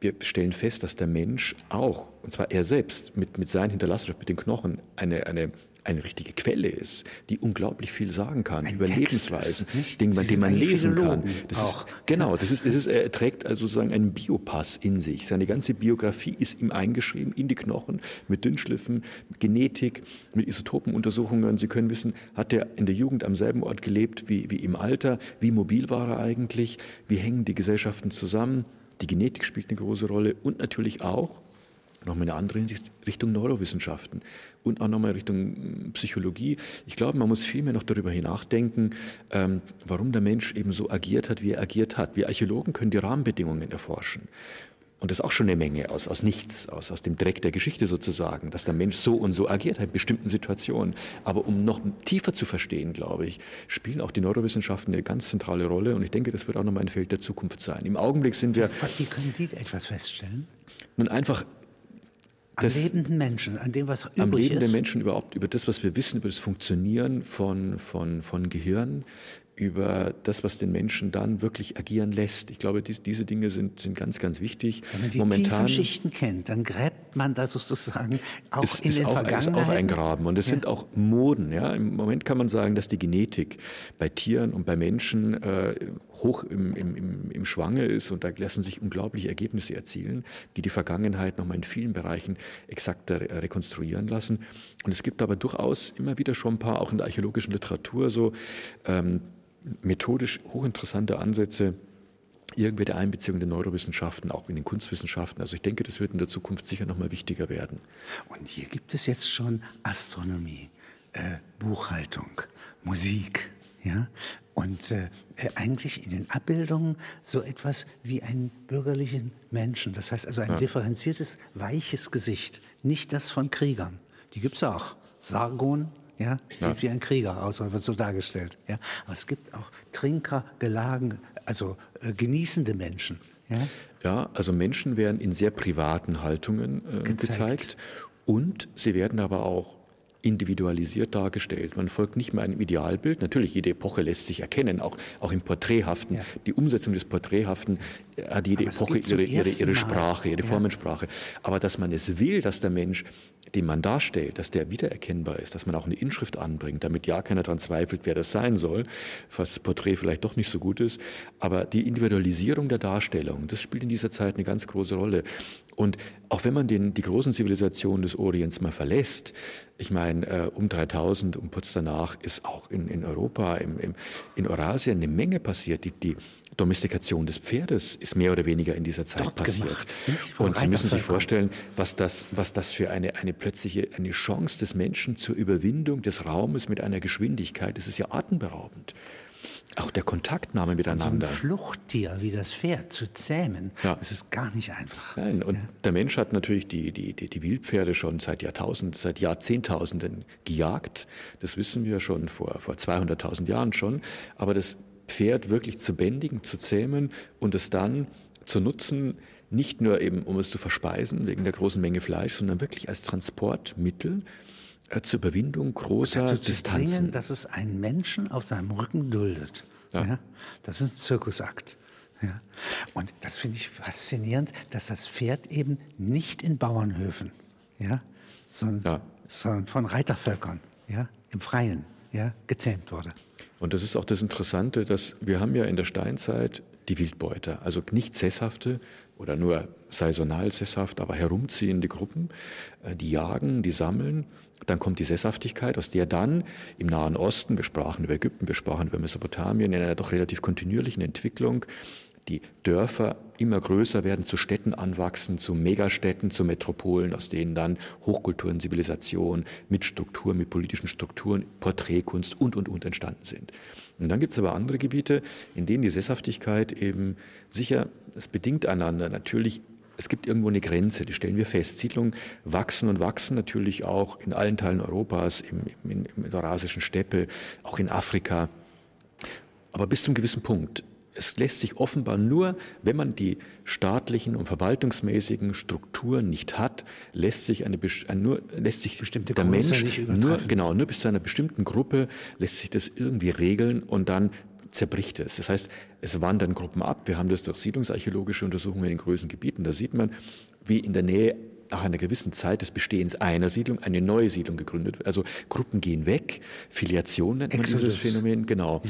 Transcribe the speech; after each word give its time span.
Wir 0.00 0.14
stellen 0.20 0.52
fest, 0.52 0.82
dass 0.82 0.96
der 0.96 1.06
Mensch 1.06 1.54
auch, 1.68 2.12
und 2.22 2.32
zwar 2.32 2.50
er 2.50 2.64
selbst, 2.64 3.16
mit, 3.16 3.38
mit 3.38 3.48
seinen 3.48 3.70
Hinterlassenschaften, 3.70 4.20
mit 4.20 4.28
den 4.28 4.36
Knochen, 4.36 4.80
eine, 4.96 5.26
eine 5.26 5.52
eine 5.84 6.04
richtige 6.04 6.32
Quelle 6.32 6.68
ist, 6.68 7.06
die 7.28 7.38
unglaublich 7.38 7.90
viel 7.92 8.12
sagen 8.12 8.44
kann 8.44 8.66
Ein 8.66 8.74
über 8.74 8.86
Text 8.86 9.00
Lebensweisen, 9.00 9.66
Dinge, 10.00 10.14
bei 10.14 10.22
denen 10.22 10.40
man 10.40 10.54
lesen 10.54 10.94
kann. 10.94 11.24
Das 11.48 11.58
auch. 11.58 11.86
ist, 11.86 12.06
genau, 12.06 12.36
das 12.36 12.50
ist, 12.50 12.64
das 12.64 12.74
ist, 12.74 12.86
er 12.86 13.10
trägt 13.10 13.46
also 13.46 13.62
sozusagen 13.62 13.92
einen 13.92 14.12
Biopass 14.12 14.76
in 14.76 15.00
sich. 15.00 15.26
Seine 15.26 15.46
ganze 15.46 15.74
Biografie 15.74 16.36
ist 16.38 16.60
ihm 16.60 16.70
eingeschrieben 16.70 17.32
in 17.32 17.48
die 17.48 17.54
Knochen 17.54 18.00
mit 18.28 18.44
Dünnschliffen, 18.44 19.04
mit 19.28 19.40
Genetik, 19.40 20.02
mit 20.34 20.46
Isotopenuntersuchungen. 20.46 21.58
Sie 21.58 21.68
können 21.68 21.90
wissen, 21.90 22.14
hat 22.34 22.52
er 22.52 22.68
in 22.76 22.86
der 22.86 22.94
Jugend 22.94 23.24
am 23.24 23.36
selben 23.36 23.62
Ort 23.62 23.82
gelebt 23.82 24.28
wie, 24.28 24.50
wie 24.50 24.56
im 24.56 24.76
Alter? 24.76 25.18
Wie 25.40 25.50
mobil 25.50 25.90
war 25.90 26.08
er 26.08 26.18
eigentlich? 26.20 26.78
Wie 27.08 27.16
hängen 27.16 27.44
die 27.44 27.54
Gesellschaften 27.54 28.10
zusammen? 28.10 28.64
Die 29.00 29.06
Genetik 29.08 29.44
spielt 29.44 29.68
eine 29.68 29.76
große 29.76 30.06
Rolle 30.06 30.36
und 30.42 30.60
natürlich 30.60 31.02
auch, 31.02 31.41
nochmal 32.06 32.22
eine 32.22 32.34
andere 32.34 32.58
Hinsicht 32.58 32.90
Richtung 33.06 33.32
Neurowissenschaften 33.32 34.20
und 34.62 34.80
auch 34.80 34.88
nochmal 34.88 35.12
Richtung 35.12 35.36
hm, 35.36 35.92
Psychologie. 35.92 36.56
Ich 36.86 36.96
glaube, 36.96 37.18
man 37.18 37.28
muss 37.28 37.44
viel 37.44 37.62
mehr 37.62 37.72
noch 37.72 37.82
darüber 37.82 38.12
nachdenken, 38.12 38.90
ähm, 39.30 39.62
warum 39.86 40.12
der 40.12 40.20
Mensch 40.20 40.54
eben 40.54 40.72
so 40.72 40.90
agiert 40.90 41.30
hat, 41.30 41.42
wie 41.42 41.52
er 41.52 41.62
agiert 41.62 41.98
hat. 41.98 42.16
Wir 42.16 42.28
Archäologen 42.28 42.72
können 42.72 42.90
die 42.90 42.98
Rahmenbedingungen 42.98 43.70
erforschen. 43.70 44.28
Und 45.02 45.10
das 45.10 45.18
ist 45.18 45.24
auch 45.24 45.32
schon 45.32 45.48
eine 45.48 45.56
Menge 45.56 45.90
aus, 45.90 46.06
aus 46.06 46.22
nichts, 46.22 46.68
aus, 46.68 46.92
aus 46.92 47.02
dem 47.02 47.16
Dreck 47.16 47.42
der 47.42 47.50
Geschichte 47.50 47.88
sozusagen, 47.88 48.50
dass 48.50 48.64
der 48.64 48.72
Mensch 48.72 48.94
so 48.94 49.16
und 49.16 49.32
so 49.32 49.48
agiert 49.48 49.80
hat 49.80 49.86
in 49.86 49.92
bestimmten 49.92 50.28
Situationen. 50.28 50.94
Aber 51.24 51.44
um 51.44 51.64
noch 51.64 51.80
tiefer 52.04 52.32
zu 52.32 52.46
verstehen, 52.46 52.92
glaube 52.92 53.26
ich, 53.26 53.40
spielen 53.66 54.00
auch 54.00 54.12
die 54.12 54.20
Neurowissenschaften 54.20 54.94
eine 54.94 55.02
ganz 55.02 55.28
zentrale 55.28 55.66
Rolle. 55.66 55.96
Und 55.96 56.04
ich 56.04 56.12
denke, 56.12 56.30
das 56.30 56.46
wird 56.46 56.56
auch 56.56 56.62
nochmal 56.62 56.84
ein 56.84 56.88
Feld 56.88 57.10
der 57.10 57.18
Zukunft 57.18 57.60
sein. 57.60 57.84
Im 57.84 57.96
Augenblick 57.96 58.36
sind 58.36 58.54
wir. 58.54 58.70
Wie 58.96 59.06
können 59.06 59.32
Sie 59.36 59.46
etwas 59.46 59.86
feststellen? 59.86 60.46
Nun 60.96 61.08
einfach 61.08 61.44
am 62.62 62.68
das, 62.68 62.82
lebenden 62.82 63.18
Menschen, 63.18 63.58
an 63.58 63.72
dem, 63.72 63.88
was 63.88 64.04
übrig 64.04 64.20
Am 64.20 64.32
lebenden 64.32 64.62
ist. 64.62 64.72
Menschen 64.72 65.00
überhaupt, 65.00 65.34
über 65.34 65.48
das, 65.48 65.68
was 65.68 65.82
wir 65.82 65.96
wissen, 65.96 66.18
über 66.18 66.28
das 66.28 66.38
Funktionieren 66.38 67.22
von, 67.22 67.78
von, 67.78 68.22
von 68.22 68.48
Gehirn, 68.48 69.04
über 69.54 70.14
das, 70.22 70.44
was 70.44 70.56
den 70.56 70.72
Menschen 70.72 71.12
dann 71.12 71.42
wirklich 71.42 71.78
agieren 71.78 72.10
lässt. 72.10 72.50
Ich 72.50 72.58
glaube, 72.58 72.80
dies, 72.80 73.02
diese 73.02 73.26
Dinge 73.26 73.50
sind, 73.50 73.80
sind 73.80 73.94
ganz, 73.96 74.18
ganz 74.18 74.40
wichtig. 74.40 74.82
Wenn 74.92 75.02
man 75.02 75.10
die 75.10 75.18
Momentan, 75.18 75.66
tiefen 75.66 75.68
Schichten 75.68 76.10
kennt, 76.10 76.48
dann 76.48 76.64
gräbt 76.64 77.16
man 77.16 77.34
da 77.34 77.46
sozusagen 77.46 78.18
auch 78.50 78.62
es 78.62 78.80
in 78.80 78.88
ist 78.88 78.98
den 79.00 79.06
auch, 79.06 79.12
Vergangenheiten. 79.12 79.54
Ist 79.54 79.60
auch 79.60 79.68
ein 79.68 79.86
Graben. 79.86 80.26
Und 80.26 80.38
es 80.38 80.46
ja. 80.46 80.50
sind 80.50 80.66
auch 80.66 80.86
Moden. 80.94 81.52
Ja? 81.52 81.74
Im 81.74 81.94
Moment 81.96 82.24
kann 82.24 82.38
man 82.38 82.48
sagen, 82.48 82.74
dass 82.74 82.88
die 82.88 82.98
Genetik 82.98 83.58
bei 83.98 84.08
Tieren 84.08 84.54
und 84.54 84.64
bei 84.64 84.74
Menschen 84.74 85.42
äh, 85.42 85.74
hoch 86.14 86.44
im, 86.44 86.74
im, 86.74 87.30
im 87.30 87.44
Schwange 87.44 87.84
ist 87.84 88.10
und 88.10 88.24
da 88.24 88.30
lassen 88.36 88.62
sich 88.62 88.80
unglaubliche 88.80 89.28
Ergebnisse 89.28 89.74
erzielen, 89.74 90.24
die 90.56 90.62
die 90.62 90.70
Vergangenheit 90.70 91.36
nochmal 91.36 91.56
in 91.56 91.64
vielen 91.64 91.92
Bereichen 91.92 92.38
exakter 92.68 93.20
rekonstruieren 93.20 94.08
lassen. 94.08 94.40
Und 94.84 94.92
es 94.92 95.02
gibt 95.02 95.20
aber 95.20 95.36
durchaus 95.36 95.92
immer 95.98 96.16
wieder 96.18 96.34
schon 96.34 96.54
ein 96.54 96.58
paar, 96.58 96.80
auch 96.80 96.92
in 96.92 96.98
der 96.98 97.06
archäologischen 97.06 97.52
Literatur, 97.52 98.08
so 98.08 98.32
ähm, 98.86 99.20
methodisch 99.82 100.40
hochinteressante 100.52 101.18
Ansätze 101.18 101.74
irgendwie 102.56 102.84
der 102.84 102.96
Einbeziehung 102.96 103.38
der 103.40 103.48
Neurowissenschaften, 103.48 104.30
auch 104.30 104.48
in 104.48 104.56
den 104.56 104.64
Kunstwissenschaften. 104.64 105.40
Also 105.40 105.54
ich 105.54 105.62
denke, 105.62 105.84
das 105.84 106.00
wird 106.00 106.12
in 106.12 106.18
der 106.18 106.28
Zukunft 106.28 106.66
sicher 106.66 106.86
noch 106.86 106.98
mal 106.98 107.10
wichtiger 107.10 107.48
werden. 107.48 107.80
Und 108.28 108.48
hier 108.48 108.66
gibt 108.66 108.94
es 108.94 109.06
jetzt 109.06 109.30
schon 109.30 109.62
Astronomie, 109.82 110.70
äh, 111.12 111.38
Buchhaltung, 111.58 112.42
Musik, 112.84 113.50
ja, 113.82 114.08
und 114.54 114.90
äh, 114.90 115.08
eigentlich 115.54 116.04
in 116.04 116.10
den 116.10 116.30
Abbildungen 116.30 116.96
so 117.22 117.40
etwas 117.40 117.86
wie 118.02 118.22
einen 118.22 118.50
bürgerlichen 118.66 119.32
Menschen. 119.50 119.92
Das 119.92 120.12
heißt 120.12 120.26
also 120.26 120.40
ein 120.40 120.50
ja. 120.50 120.56
differenziertes, 120.56 121.38
weiches 121.54 122.10
Gesicht, 122.10 122.60
nicht 122.82 123.12
das 123.12 123.30
von 123.30 123.50
Kriegern. 123.50 123.98
Die 124.34 124.40
gibt 124.40 124.56
es 124.56 124.62
auch. 124.62 124.94
Sargon, 125.18 125.90
ja, 126.18 126.38
sieht 126.50 126.60
ja. 126.60 126.82
wie 126.82 126.88
ein 126.88 127.00
Krieger 127.00 127.42
aus, 127.42 127.60
wird 127.60 127.82
so 127.82 127.94
dargestellt. 127.94 128.58
Ja, 128.68 128.76
aber 129.04 129.14
es 129.14 129.26
gibt 129.26 129.52
auch 129.54 129.70
Trinker, 129.92 130.44
Gelagen, 130.58 131.18
also 131.44 131.76
äh, 132.00 132.12
genießende 132.12 132.74
Menschen. 132.74 133.20
Ja? 133.48 133.58
ja, 134.04 134.30
also 134.34 134.52
Menschen 134.52 134.96
werden 134.96 135.20
in 135.20 135.32
sehr 135.32 135.50
privaten 135.50 136.22
Haltungen 136.22 136.82
äh, 136.86 137.02
gezeigt. 137.02 137.20
gezeigt 137.20 137.76
und 138.26 138.68
sie 138.76 138.94
werden 138.94 139.20
aber 139.20 139.44
auch 139.44 139.76
individualisiert 140.22 141.14
dargestellt. 141.14 141.76
Man 141.76 141.88
folgt 141.88 142.16
nicht 142.16 142.32
mehr 142.32 142.44
einem 142.44 142.60
Idealbild. 142.60 143.20
Natürlich, 143.20 143.54
jede 143.54 143.70
Epoche 143.70 144.02
lässt 144.02 144.26
sich 144.26 144.40
erkennen, 144.40 144.80
auch, 144.80 144.96
auch 145.20 145.32
im 145.32 145.40
Porträthaften. 145.40 146.16
Ja. 146.16 146.22
Die 146.46 146.54
Umsetzung 146.54 146.94
des 146.94 147.04
Porträthaften 147.04 147.78
hat 148.28 148.46
jede 148.46 148.64
Epoche 148.64 148.98
ihre, 148.98 149.22
ihre, 149.22 149.48
ihre 149.48 149.74
Sprache, 149.74 150.28
ihre 150.28 150.40
ja. 150.40 150.46
Formensprache. 150.46 151.06
Aber 151.42 151.58
dass 151.58 151.78
man 151.78 151.92
es 151.92 152.18
will, 152.18 152.42
dass 152.42 152.60
der 152.60 152.70
Mensch, 152.70 153.04
den 153.54 153.66
man 153.66 153.82
darstellt, 153.82 154.38
dass 154.38 154.50
der 154.50 154.70
wiedererkennbar 154.70 155.38
ist, 155.38 155.54
dass 155.54 155.66
man 155.66 155.74
auch 155.74 155.86
eine 155.86 155.94
Inschrift 155.94 156.38
anbringt, 156.38 156.84
damit 156.84 157.06
ja 157.06 157.22
keiner 157.22 157.42
daran 157.42 157.58
zweifelt, 157.58 158.02
wer 158.04 158.14
das 158.14 158.32
sein 158.32 158.56
soll, 158.56 158.84
was 159.36 159.54
das 159.54 159.60
Porträt 159.60 159.96
vielleicht 159.96 160.24
doch 160.24 160.36
nicht 160.36 160.48
so 160.48 160.58
gut 160.58 160.80
ist. 160.80 161.00
Aber 161.38 161.64
die 161.64 161.86
Individualisierung 161.86 162.68
der 162.68 162.78
Darstellung, 162.78 163.46
das 163.46 163.60
spielt 163.60 163.82
in 163.82 163.88
dieser 163.88 164.10
Zeit 164.10 164.36
eine 164.36 164.44
ganz 164.44 164.66
große 164.66 164.94
Rolle. 164.94 165.24
Und 165.74 165.96
auch 166.28 166.44
wenn 166.44 166.54
man 166.54 166.66
den, 166.66 166.92
die 166.94 167.02
großen 167.02 167.32
Zivilisationen 167.32 168.02
des 168.02 168.16
Orients 168.16 168.60
mal 168.60 168.72
verlässt, 168.72 169.32
ich 169.78 169.90
meine, 169.90 170.26
äh, 170.26 170.50
um 170.54 170.68
3000, 170.68 171.36
um 171.36 171.50
kurz 171.50 171.72
danach 171.72 172.16
ist 172.20 172.44
auch 172.44 172.70
in, 172.70 172.88
in 172.88 173.04
Europa, 173.04 173.56
im, 173.56 173.78
im, 173.78 173.94
in 174.36 174.46
Eurasien 174.46 174.98
eine 174.98 175.08
Menge 175.08 175.40
passiert. 175.40 175.84
Die, 175.84 175.92
die 175.92 176.16
Domestikation 176.56 177.26
des 177.26 177.38
Pferdes 177.38 177.96
ist 177.96 178.14
mehr 178.14 178.32
oder 178.32 178.44
weniger 178.44 178.74
in 178.74 178.84
dieser 178.84 179.06
Zeit 179.06 179.24
Dort 179.24 179.36
passiert. 179.36 179.68
Gemacht, 179.68 179.94
und 180.38 180.58
Sie 180.58 180.68
müssen 180.68 180.90
sich 180.90 181.02
vorstellen, 181.02 181.50
was 181.76 181.96
das, 181.96 182.26
was 182.30 182.52
das 182.52 182.74
für 182.74 182.90
eine, 182.90 183.16
eine 183.16 183.32
plötzliche 183.32 183.88
eine 183.96 184.10
Chance 184.10 184.58
des 184.58 184.74
Menschen 184.74 185.16
zur 185.16 185.34
Überwindung 185.34 186.02
des 186.02 186.26
Raumes 186.26 186.68
mit 186.68 186.80
einer 186.80 187.00
Geschwindigkeit, 187.00 187.78
das 187.78 187.88
ist 187.88 187.98
ja 187.98 188.06
atemberaubend. 188.10 188.94
Auch 189.76 189.90
der 189.90 190.02
Kontaktnahme 190.02 190.74
miteinander. 190.74 191.26
So 191.26 191.32
ein 191.32 191.38
Fluchttier 191.38 192.18
wie 192.20 192.30
das 192.30 192.52
Pferd 192.52 192.92
zu 192.92 193.10
zähmen, 193.10 193.70
ja. 193.82 193.94
das 193.94 194.12
ist 194.12 194.30
gar 194.30 194.54
nicht 194.54 194.70
einfach. 194.72 195.16
Nein, 195.16 195.42
und 195.42 195.54
ja. 195.54 195.62
der 195.84 195.92
Mensch 195.92 196.18
hat 196.18 196.34
natürlich 196.34 196.68
die, 196.68 196.92
die, 196.92 197.14
die, 197.14 197.30
die 197.30 197.42
Wildpferde 197.42 197.94
schon 197.94 198.20
seit 198.20 198.42
Jahrtausenden, 198.42 198.98
seit 198.98 199.18
Jahrzehntausenden 199.20 200.26
gejagt. 200.44 201.06
Das 201.40 201.56
wissen 201.56 201.86
wir 201.86 202.00
schon 202.00 202.28
vor, 202.28 202.60
vor 202.60 202.74
200.000 202.74 203.48
Jahren 203.48 203.72
schon. 203.72 204.02
Aber 204.36 204.52
das 204.52 204.76
Pferd 205.08 205.50
wirklich 205.50 205.78
zu 205.78 205.94
bändigen, 205.94 206.42
zu 206.42 206.56
zähmen 206.56 207.10
und 207.40 207.54
es 207.54 207.70
dann 207.70 208.06
zu 208.44 208.60
nutzen, 208.60 209.18
nicht 209.50 209.80
nur 209.80 210.00
eben, 210.00 210.22
um 210.22 210.38
es 210.38 210.50
zu 210.50 210.58
verspeisen 210.58 211.26
wegen 211.26 211.44
der 211.44 211.52
großen 211.52 211.80
Menge 211.80 212.00
Fleisch, 212.00 212.34
sondern 212.34 212.60
wirklich 212.60 212.88
als 212.88 213.02
Transportmittel 213.02 214.22
äh, 214.88 215.00
zur 215.02 215.18
Überwindung 215.18 215.74
großer 215.74 216.20
dazu 216.20 216.36
Distanzen. 216.36 216.86
Zu 216.88 216.96
bringen, 216.96 217.12
dass 217.12 217.30
es 217.30 217.46
einen 217.46 217.78
Menschen 217.78 218.30
auf 218.30 218.44
seinem 218.44 218.70
Rücken 218.70 219.10
duldet. 219.10 219.64
Ja. 219.92 220.04
ja. 220.04 220.18
Das 220.62 220.80
ist 220.80 220.94
ein 220.94 220.96
Zirkusakt. 220.96 221.76
Ja. 222.22 222.40
Und 222.94 223.12
das 223.20 223.36
finde 223.36 223.56
ich 223.56 223.68
faszinierend, 223.68 224.52
dass 224.70 224.86
das 224.86 225.08
Pferd 225.08 225.48
eben 225.48 225.78
nicht 225.98 226.42
in 226.42 226.56
Bauernhöfen, 226.56 227.32
ja, 227.78 228.00
sondern, 228.46 228.94
ja. 228.94 229.00
sondern 229.26 229.66
von 229.66 229.86
Reitervölkern 229.86 230.60
ja, 230.88 231.08
im 231.30 231.40
Freien 231.40 231.84
ja, 232.12 232.32
gezähmt 232.46 232.92
wurde. 232.92 233.12
Und 233.62 233.72
das 233.74 233.84
ist 233.84 233.94
auch 233.94 234.04
das 234.04 234.22
Interessante, 234.22 234.84
dass 234.84 235.14
wir 235.20 235.38
haben 235.38 235.54
ja 235.54 235.62
in 235.62 235.76
der 235.76 235.84
Steinzeit 235.84 236.64
die 236.88 236.98
Wildbeuter, 236.98 237.60
also 237.62 237.80
nicht 237.92 238.16
sesshafte 238.16 238.80
oder 239.18 239.36
nur 239.36 239.68
saisonal 239.88 240.50
sesshaft, 240.50 241.00
aber 241.00 241.14
herumziehende 241.14 241.86
Gruppen, 241.86 242.30
äh, 242.82 242.96
die 242.96 243.08
jagen, 243.08 243.62
die 243.62 243.70
sammeln. 243.70 244.26
Dann 244.66 244.80
kommt 244.80 244.98
die 244.98 245.04
Sesshaftigkeit, 245.04 245.78
aus 245.78 245.90
der 245.90 246.06
dann 246.06 246.42
im 246.76 246.88
Nahen 246.88 247.16
Osten, 247.16 247.56
wir 247.56 247.62
sprachen 247.62 248.04
über 248.04 248.14
Ägypten, 248.14 248.48
wir 248.48 248.56
sprachen 248.56 248.88
über 248.88 248.98
Mesopotamien, 248.98 249.72
in 249.72 249.80
einer 249.80 249.94
doch 249.94 250.10
relativ 250.10 250.42
kontinuierlichen 250.42 251.00
Entwicklung 251.00 251.64
die 252.28 252.40
Dörfer 252.62 253.16
immer 253.38 253.60
größer 253.60 254.04
werden, 254.04 254.24
zu 254.24 254.36
Städten 254.36 254.74
anwachsen, 254.74 255.38
zu 255.38 255.54
Megastädten, 255.54 256.30
zu 256.30 256.44
Metropolen, 256.44 257.14
aus 257.14 257.28
denen 257.28 257.54
dann 257.54 257.78
Hochkulturen, 258.06 258.60
Zivilisationen 258.60 259.44
mit 259.68 259.84
Strukturen, 259.84 260.36
mit 260.36 260.50
politischen 260.50 260.86
Strukturen, 260.86 261.44
Porträtkunst 261.60 262.40
und, 262.40 262.54
und, 262.56 262.68
und 262.68 262.84
entstanden 262.84 263.24
sind. 263.24 263.52
Und 263.98 264.08
dann 264.08 264.20
gibt 264.20 264.32
es 264.32 264.38
aber 264.38 264.54
andere 264.54 264.78
Gebiete, 264.78 265.22
in 265.54 265.66
denen 265.66 265.82
die 265.82 265.90
Sesshaftigkeit 265.90 266.72
eben 266.72 267.16
sicher, 267.50 267.88
es 268.14 268.28
bedingt 268.28 268.66
einander 268.66 269.08
natürlich 269.08 269.60
es 269.98 270.08
gibt 270.08 270.26
irgendwo 270.26 270.48
eine 270.48 270.60
Grenze, 270.60 271.04
die 271.04 271.12
stellen 271.12 271.36
wir 271.36 271.46
fest. 271.46 271.78
Siedlungen 271.78 272.16
wachsen 272.44 272.88
und 272.88 272.98
wachsen 272.98 273.36
natürlich 273.36 273.84
auch 273.84 274.18
in 274.20 274.32
allen 274.32 274.56
Teilen 274.56 274.80
Europas, 274.80 275.42
im, 275.42 275.60
im, 275.84 276.06
der 276.16 276.42
Eurasischen 276.42 276.80
Steppe, 276.80 277.28
auch 277.62 277.78
in 277.78 277.88
Afrika. 277.88 278.48
Aber 279.70 279.86
bis 279.86 280.02
zum 280.02 280.14
gewissen 280.14 280.42
Punkt 280.42 280.82
es 281.14 281.36
lässt 281.38 281.60
sich 281.60 281.76
offenbar 281.76 282.18
nur, 282.18 282.56
wenn 282.82 282.96
man 282.96 283.14
die 283.14 283.38
staatlichen 283.64 284.36
und 284.36 284.46
verwaltungsmäßigen 284.46 285.54
Strukturen 285.54 286.30
nicht 286.30 286.58
hat, 286.58 286.84
lässt 287.12 287.46
sich 287.46 287.66
eine 287.66 287.78
nur 288.14 288.42
lässt 288.56 288.82
sich 288.82 288.98
bestimmte 288.98 289.34
der 289.34 289.44
Mensch 289.44 289.98
nur 290.08 290.38
genau 290.38 290.74
nur 290.74 290.86
bis 290.86 291.00
zu 291.00 291.08
einer 291.08 291.20
bestimmten 291.20 291.64
Gruppe 291.64 292.08
lässt 292.38 292.58
sich 292.58 292.70
das 292.70 292.88
irgendwie 292.88 293.30
regeln 293.30 293.82
und 293.82 294.08
dann 294.08 294.30
zerbricht 294.70 295.20
es. 295.20 295.36
Das 295.36 295.48
heißt, 295.48 295.70
es 296.00 296.20
wandern 296.20 296.54
Gruppen 296.54 296.82
ab. 296.82 297.02
Wir 297.06 297.18
haben 297.18 297.28
das 297.28 297.42
durch 297.42 297.58
siedlungsarchäologische 297.58 298.44
Untersuchungen 298.44 298.84
in 298.84 298.90
den 298.90 298.98
größeren 298.98 299.28
Gebieten. 299.28 299.64
Da 299.64 299.72
sieht 299.72 299.94
man, 299.94 300.10
wie 300.64 300.78
in 300.78 300.94
der 300.94 301.02
Nähe 301.02 301.36
nach 301.72 301.82
einer 301.82 301.98
gewissen 301.98 302.32
Zeit 302.32 302.62
des 302.62 302.70
Bestehens 302.70 303.14
einer 303.16 303.48
Siedlung 303.48 303.80
eine 303.80 304.00
neue 304.00 304.30
Siedlung 304.30 304.56
gegründet 304.56 304.98
wird. 304.98 305.06
Also 305.06 305.24
Gruppen 305.48 305.80
gehen 305.80 306.06
weg, 306.06 306.40
Filiation 306.70 307.38
nennt 307.38 307.54
man 307.54 307.60
Exodus. 307.60 307.80
dieses 307.80 307.98
Phänomen, 307.98 308.46
genau. 308.46 308.82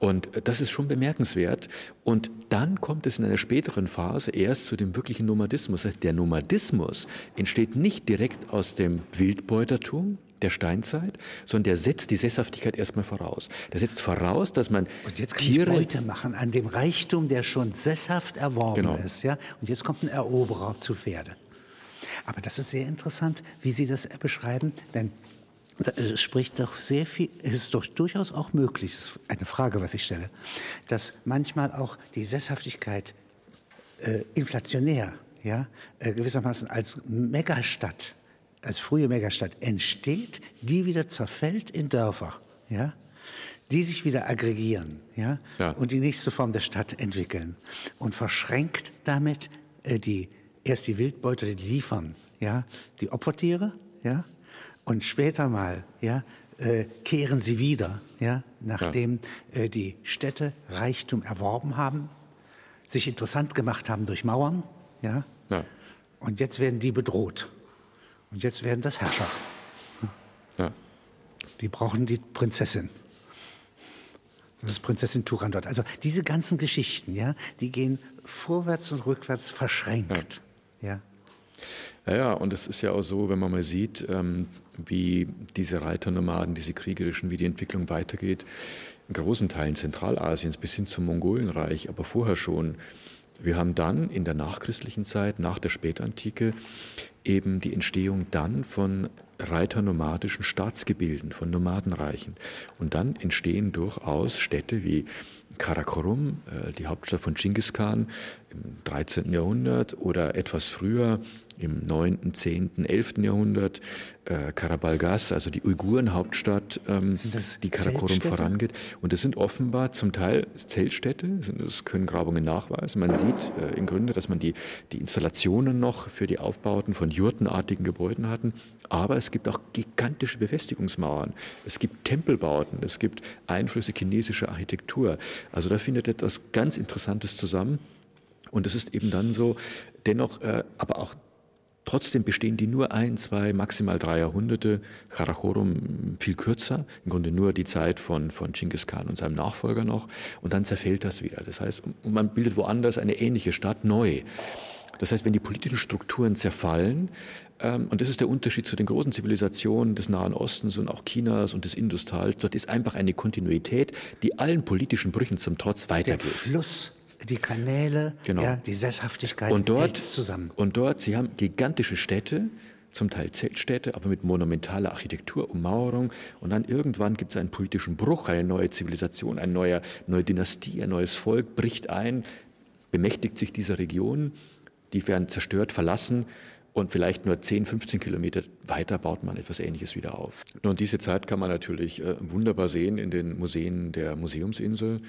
Und 0.00 0.28
das 0.44 0.60
ist 0.60 0.70
schon 0.70 0.88
bemerkenswert. 0.88 1.68
Und 2.02 2.30
dann 2.48 2.80
kommt 2.80 3.06
es 3.06 3.18
in 3.18 3.24
einer 3.24 3.38
späteren 3.38 3.86
Phase 3.86 4.30
erst 4.30 4.66
zu 4.66 4.76
dem 4.76 4.96
wirklichen 4.96 5.26
Nomadismus. 5.26 5.82
Das 5.82 5.92
heißt, 5.92 6.02
der 6.02 6.12
Nomadismus 6.12 7.06
entsteht 7.36 7.76
nicht 7.76 8.08
direkt 8.08 8.50
aus 8.50 8.74
dem 8.74 9.02
Wildbeutertum, 9.16 10.18
der 10.42 10.50
Steinzeit, 10.50 11.16
sondern 11.46 11.64
der 11.64 11.76
setzt 11.78 12.10
die 12.10 12.16
Sesshaftigkeit 12.16 12.76
erstmal 12.76 13.04
voraus. 13.04 13.48
Der 13.72 13.80
setzt 13.80 14.00
voraus, 14.00 14.52
dass 14.52 14.68
man 14.68 14.86
und 15.06 15.18
jetzt 15.18 15.36
kann 15.36 15.46
Tiere 15.46 15.70
Beute 15.70 16.02
machen 16.02 16.34
an 16.34 16.50
dem 16.50 16.66
Reichtum, 16.66 17.28
der 17.28 17.42
schon 17.42 17.72
sesshaft 17.72 18.36
erworben 18.36 18.82
genau. 18.82 18.96
ist, 18.96 19.22
ja. 19.22 19.38
Und 19.60 19.68
jetzt 19.68 19.84
kommt 19.84 20.02
ein 20.02 20.08
Eroberer 20.08 20.74
zu 20.80 20.94
Pferde. 20.94 21.36
Aber 22.26 22.40
das 22.40 22.58
ist 22.58 22.70
sehr 22.70 22.86
interessant, 22.86 23.42
wie 23.60 23.72
Sie 23.72 23.86
das 23.86 24.08
beschreiben, 24.18 24.72
denn 24.94 25.12
es 25.96 26.20
spricht 26.20 26.60
doch 26.60 26.74
sehr 26.74 27.04
viel, 27.04 27.30
es 27.42 27.52
ist 27.52 27.74
doch 27.74 27.84
durchaus 27.86 28.32
auch 28.32 28.52
möglich, 28.52 28.94
das 28.94 29.04
ist 29.04 29.20
eine 29.28 29.44
Frage, 29.44 29.80
was 29.80 29.94
ich 29.94 30.04
stelle, 30.04 30.30
dass 30.86 31.14
manchmal 31.24 31.72
auch 31.72 31.98
die 32.14 32.24
Sesshaftigkeit 32.24 33.14
äh, 33.98 34.22
inflationär, 34.34 35.14
ja, 35.42 35.66
äh, 35.98 36.12
gewissermaßen 36.12 36.68
als 36.68 37.02
Megastadt, 37.06 38.14
als 38.62 38.78
frühe 38.78 39.08
Megastadt 39.08 39.56
entsteht, 39.60 40.40
die 40.62 40.86
wieder 40.86 41.08
zerfällt 41.08 41.70
in 41.70 41.88
Dörfer, 41.88 42.40
ja, 42.68 42.94
die 43.70 43.82
sich 43.82 44.04
wieder 44.04 44.28
aggregieren, 44.28 45.00
ja, 45.16 45.38
ja. 45.58 45.70
und 45.72 45.90
die 45.90 46.00
nächste 46.00 46.30
Form 46.30 46.52
der 46.52 46.60
Stadt 46.60 47.00
entwickeln 47.00 47.56
und 47.98 48.14
verschränkt 48.14 48.92
damit 49.02 49.50
äh, 49.82 49.98
die 49.98 50.28
erst 50.64 50.86
die 50.86 50.98
Wildbeute 50.98 51.46
liefern, 51.46 52.16
ja, 52.40 52.64
die 53.00 53.10
Opfertiere, 53.10 53.72
ja, 54.02 54.24
Und 54.84 55.02
später 55.04 55.48
mal, 55.48 55.84
ja, 56.00 56.24
äh, 56.58 56.84
kehren 57.04 57.40
sie 57.40 57.58
wieder, 57.58 58.00
ja, 58.20 58.42
nachdem 58.60 59.20
ja. 59.54 59.62
Äh, 59.62 59.68
die 59.68 59.96
Städte 60.02 60.52
Reichtum 60.68 61.22
erworben 61.22 61.76
haben, 61.76 62.08
sich 62.86 63.08
interessant 63.08 63.54
gemacht 63.54 63.88
haben 63.88 64.06
durch 64.06 64.24
Mauern, 64.24 64.62
ja, 65.02 65.24
ja. 65.50 65.64
und 66.20 66.40
jetzt 66.40 66.58
werden 66.60 66.80
die 66.80 66.92
bedroht. 66.92 67.50
Und 68.30 68.42
jetzt 68.42 68.64
werden 68.64 68.80
das 68.80 69.00
Herrscher. 69.00 69.28
Ja. 70.58 70.72
Die 71.60 71.68
brauchen 71.68 72.04
die 72.04 72.18
Prinzessin. 72.18 72.90
Das 74.60 74.72
ist 74.72 74.80
Prinzessin 74.80 75.24
Turandot. 75.24 75.66
Also 75.66 75.84
diese 76.02 76.22
ganzen 76.22 76.58
Geschichten, 76.58 77.14
ja, 77.14 77.34
die 77.60 77.70
gehen 77.70 77.98
vorwärts 78.24 78.92
und 78.92 79.06
rückwärts 79.06 79.50
verschränkt. 79.50 80.40
Ja. 80.84 81.00
ja. 82.06 82.16
Ja, 82.16 82.32
und 82.34 82.52
es 82.52 82.66
ist 82.66 82.82
ja 82.82 82.92
auch 82.92 83.02
so, 83.02 83.28
wenn 83.30 83.38
man 83.38 83.50
mal 83.50 83.62
sieht, 83.62 84.06
ähm, 84.08 84.46
wie 84.76 85.28
diese 85.56 85.82
Reiternomaden, 85.82 86.54
diese 86.54 86.72
kriegerischen, 86.72 87.30
wie 87.30 87.36
die 87.36 87.46
Entwicklung 87.46 87.88
weitergeht, 87.88 88.44
in 89.08 89.14
großen 89.14 89.48
Teilen 89.48 89.74
Zentralasiens 89.74 90.56
bis 90.56 90.74
hin 90.74 90.86
zum 90.86 91.06
Mongolenreich, 91.06 91.88
aber 91.88 92.04
vorher 92.04 92.36
schon. 92.36 92.76
Wir 93.42 93.56
haben 93.56 93.74
dann 93.74 94.10
in 94.10 94.24
der 94.24 94.34
nachchristlichen 94.34 95.04
Zeit, 95.04 95.38
nach 95.38 95.58
der 95.58 95.68
Spätantike, 95.68 96.54
eben 97.24 97.60
die 97.60 97.74
Entstehung 97.74 98.26
dann 98.30 98.64
von 98.64 99.08
reiternomadischen 99.38 100.44
Staatsgebilden, 100.44 101.32
von 101.32 101.50
Nomadenreichen. 101.50 102.36
Und 102.78 102.94
dann 102.94 103.16
entstehen 103.16 103.72
durchaus 103.72 104.38
Städte 104.38 104.84
wie 104.84 105.06
Karakorum, 105.58 106.42
äh, 106.46 106.72
die 106.72 106.86
Hauptstadt 106.86 107.20
von 107.20 107.34
Genghis 107.34 107.72
Khan 107.72 108.08
im 108.50 108.76
13. 108.84 109.32
Jahrhundert 109.32 109.96
oder 109.98 110.34
etwas 110.34 110.68
früher 110.68 111.20
im 111.58 111.86
9., 111.86 112.34
10., 112.34 112.86
11. 112.86 113.14
Jahrhundert, 113.18 113.80
äh, 114.24 114.52
Karabalgas, 114.52 115.32
also 115.32 115.50
die 115.50 115.62
Uiguren-Hauptstadt, 115.62 116.80
ähm, 116.88 117.18
die 117.62 117.70
Karakorum 117.70 118.20
vorangeht. 118.20 118.72
Und 119.00 119.12
das 119.12 119.20
sind 119.20 119.36
offenbar 119.36 119.92
zum 119.92 120.12
Teil 120.12 120.46
Zeltstädte, 120.54 121.28
das 121.58 121.84
können 121.84 122.06
Grabungen 122.06 122.44
nachweisen. 122.44 123.00
Man 123.00 123.16
sieht 123.16 123.52
äh, 123.60 123.76
im 123.76 123.86
Grunde, 123.86 124.12
dass 124.12 124.28
man 124.28 124.38
die, 124.38 124.54
die 124.92 124.98
Installationen 124.98 125.78
noch 125.78 126.08
für 126.08 126.26
die 126.26 126.38
Aufbauten 126.38 126.94
von 126.94 127.10
jurtenartigen 127.10 127.84
Gebäuden 127.84 128.28
hatten. 128.28 128.54
Aber 128.88 129.16
es 129.16 129.30
gibt 129.30 129.48
auch 129.48 129.60
gigantische 129.72 130.38
Befestigungsmauern. 130.38 131.32
Es 131.64 131.78
gibt 131.78 132.04
Tempelbauten, 132.04 132.78
es 132.82 132.98
gibt 132.98 133.22
Einflüsse 133.46 133.92
chinesischer 133.96 134.48
Architektur. 134.48 135.18
Also 135.52 135.68
da 135.68 135.78
findet 135.78 136.08
etwas 136.08 136.40
ganz 136.52 136.76
Interessantes 136.76 137.36
zusammen. 137.36 137.78
Und 138.50 138.66
es 138.66 138.74
ist 138.74 138.94
eben 138.94 139.10
dann 139.10 139.34
so, 139.34 139.56
dennoch 140.06 140.40
äh, 140.42 140.64
aber 140.78 140.98
auch 140.98 141.14
Trotzdem 141.84 142.24
bestehen 142.24 142.56
die 142.56 142.66
nur 142.66 142.92
ein, 142.92 143.16
zwei, 143.16 143.52
maximal 143.52 143.98
drei 143.98 144.18
Jahrhunderte. 144.20 144.80
Karakorum 145.10 146.16
viel 146.18 146.34
kürzer, 146.34 146.86
im 147.04 147.10
Grunde 147.10 147.30
nur 147.30 147.52
die 147.52 147.64
Zeit 147.64 148.00
von, 148.00 148.30
von 148.30 148.52
Genghis 148.52 148.86
Khan 148.86 149.06
und 149.06 149.18
seinem 149.18 149.34
Nachfolger 149.34 149.84
noch. 149.84 150.08
Und 150.40 150.54
dann 150.54 150.64
zerfällt 150.64 151.04
das 151.04 151.22
wieder. 151.22 151.42
Das 151.44 151.60
heißt, 151.60 151.82
man 152.04 152.30
bildet 152.30 152.56
woanders 152.56 152.96
eine 152.96 153.14
ähnliche 153.14 153.52
Stadt 153.52 153.84
neu. 153.84 154.22
Das 154.98 155.12
heißt, 155.12 155.24
wenn 155.24 155.32
die 155.32 155.40
politischen 155.40 155.76
Strukturen 155.76 156.36
zerfallen, 156.36 157.10
ähm, 157.60 157.88
und 157.90 158.00
das 158.00 158.08
ist 158.08 158.20
der 158.20 158.28
Unterschied 158.28 158.66
zu 158.66 158.76
den 158.76 158.86
großen 158.86 159.12
Zivilisationen 159.12 159.94
des 159.94 160.08
Nahen 160.08 160.34
Ostens 160.34 160.78
und 160.78 160.88
auch 160.88 161.04
Chinas 161.04 161.54
und 161.54 161.64
des 161.64 161.74
Industals, 161.74 162.36
dort 162.38 162.54
ist 162.54 162.68
einfach 162.68 162.94
eine 162.94 163.12
Kontinuität, 163.12 163.92
die 164.22 164.38
allen 164.38 164.64
politischen 164.64 165.12
Brüchen 165.12 165.36
zum 165.36 165.58
Trotz 165.58 165.90
weitergeht. 165.90 166.24
Der 166.24 166.30
Fluss 166.30 166.92
die 167.26 167.36
Kanäle, 167.36 168.14
genau. 168.24 168.42
ja, 168.42 168.56
die 168.56 168.74
Sesshaftigkeit 168.74 169.52
und 169.52 169.68
dort, 169.68 169.96
zusammen. 169.96 170.50
Und 170.56 170.76
dort, 170.76 171.00
Sie 171.00 171.16
haben 171.16 171.30
gigantische 171.36 171.96
Städte, 171.96 172.48
zum 172.94 173.10
Teil 173.10 173.30
Zeltstädte, 173.32 173.94
aber 173.94 174.08
mit 174.08 174.24
monumentaler 174.24 174.92
Architektur, 174.92 175.50
Ummauerung. 175.50 176.12
Und 176.40 176.50
dann 176.50 176.64
irgendwann 176.64 177.14
gibt 177.14 177.32
es 177.32 177.36
einen 177.36 177.50
politischen 177.50 177.96
Bruch, 177.96 178.28
eine 178.28 178.44
neue 178.44 178.70
Zivilisation, 178.70 179.38
eine 179.38 179.52
neue, 179.52 179.82
neue 180.06 180.24
Dynastie, 180.24 180.82
ein 180.82 180.90
neues 180.90 181.14
Volk 181.14 181.56
bricht 181.56 181.90
ein, 181.90 182.24
bemächtigt 182.90 183.36
sich 183.36 183.52
dieser 183.52 183.78
Region, 183.78 184.32
die 184.92 185.06
werden 185.08 185.28
zerstört, 185.28 185.72
verlassen 185.72 186.26
und 186.72 186.92
vielleicht 186.92 187.26
nur 187.26 187.40
10, 187.40 187.66
15 187.66 188.00
Kilometer 188.00 188.42
weiter 188.66 188.98
baut 188.98 189.22
man 189.24 189.36
etwas 189.36 189.60
Ähnliches 189.60 189.96
wieder 189.96 190.18
auf. 190.18 190.44
Und 190.62 190.80
diese 190.80 190.98
Zeit 190.98 191.26
kann 191.26 191.38
man 191.38 191.50
natürlich 191.50 192.02
äh, 192.02 192.16
wunderbar 192.20 192.68
sehen 192.68 192.98
in 192.98 193.10
den 193.10 193.38
Museen 193.38 193.92
der 193.92 194.16
Museumsinsel 194.16 195.00